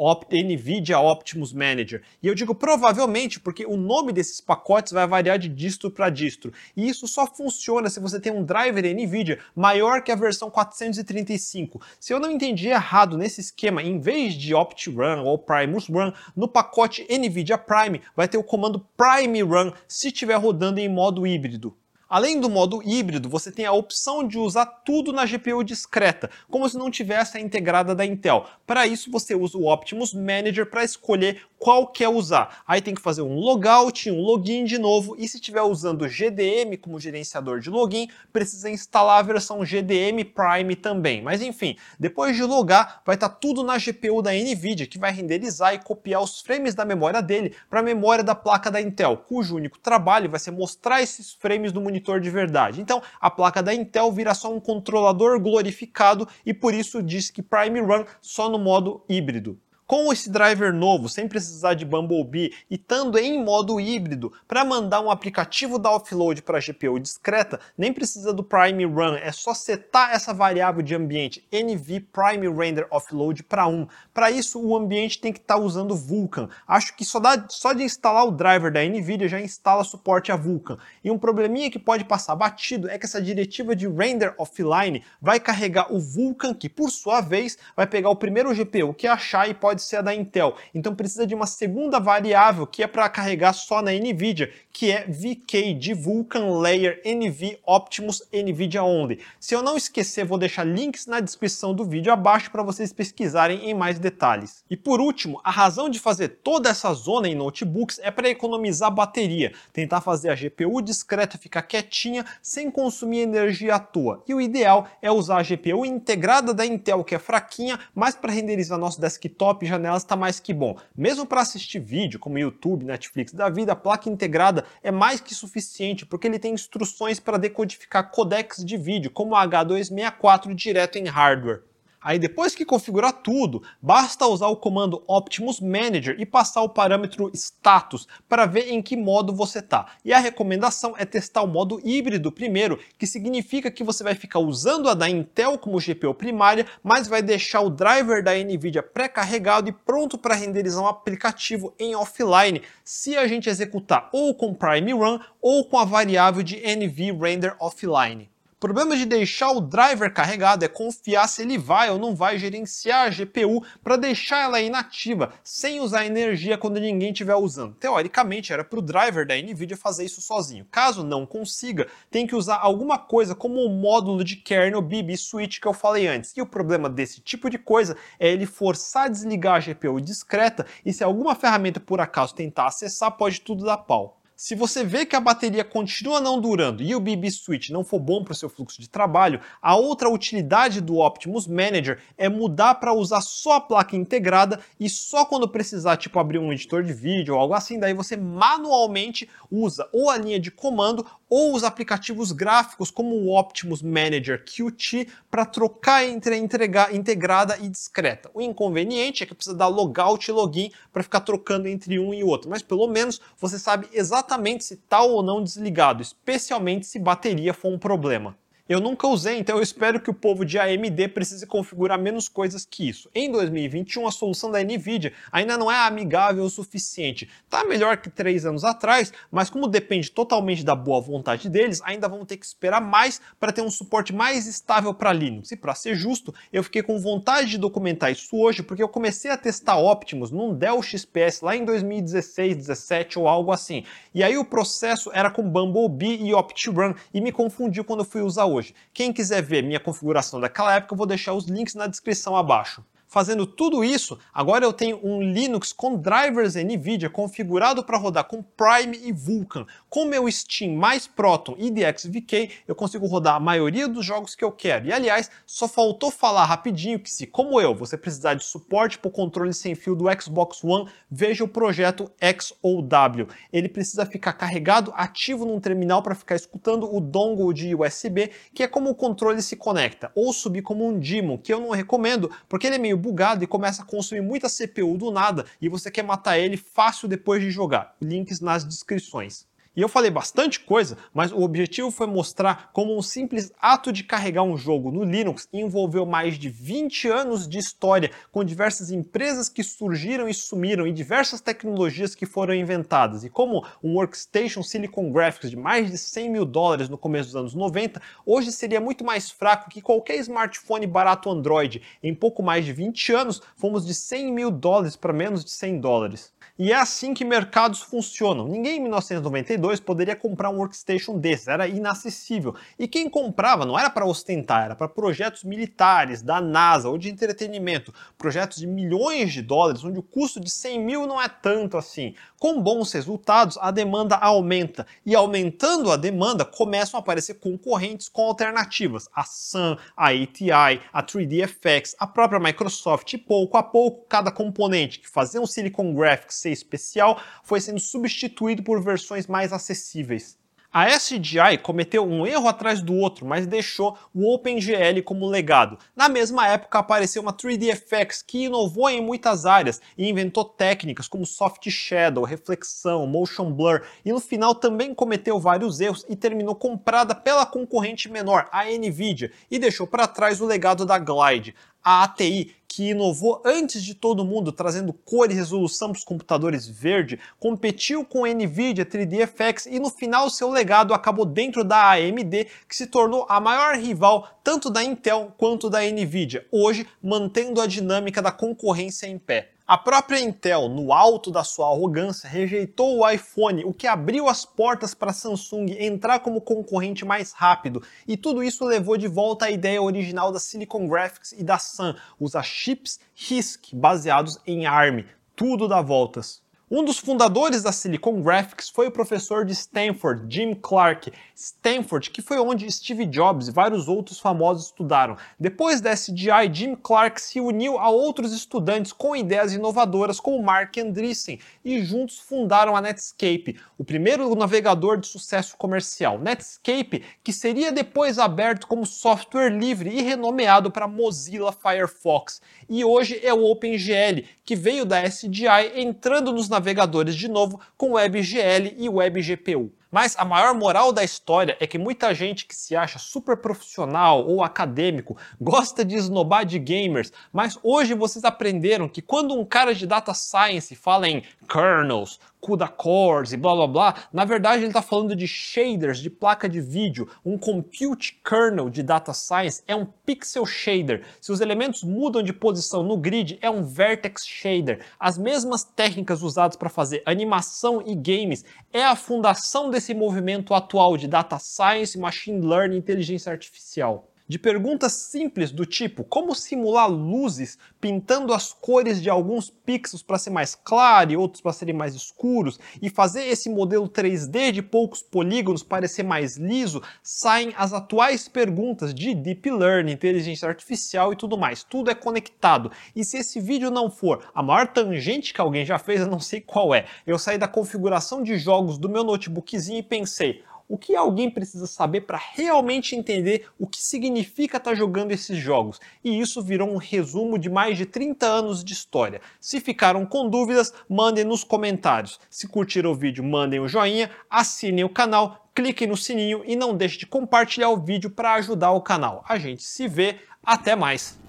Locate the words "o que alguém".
500.68-501.30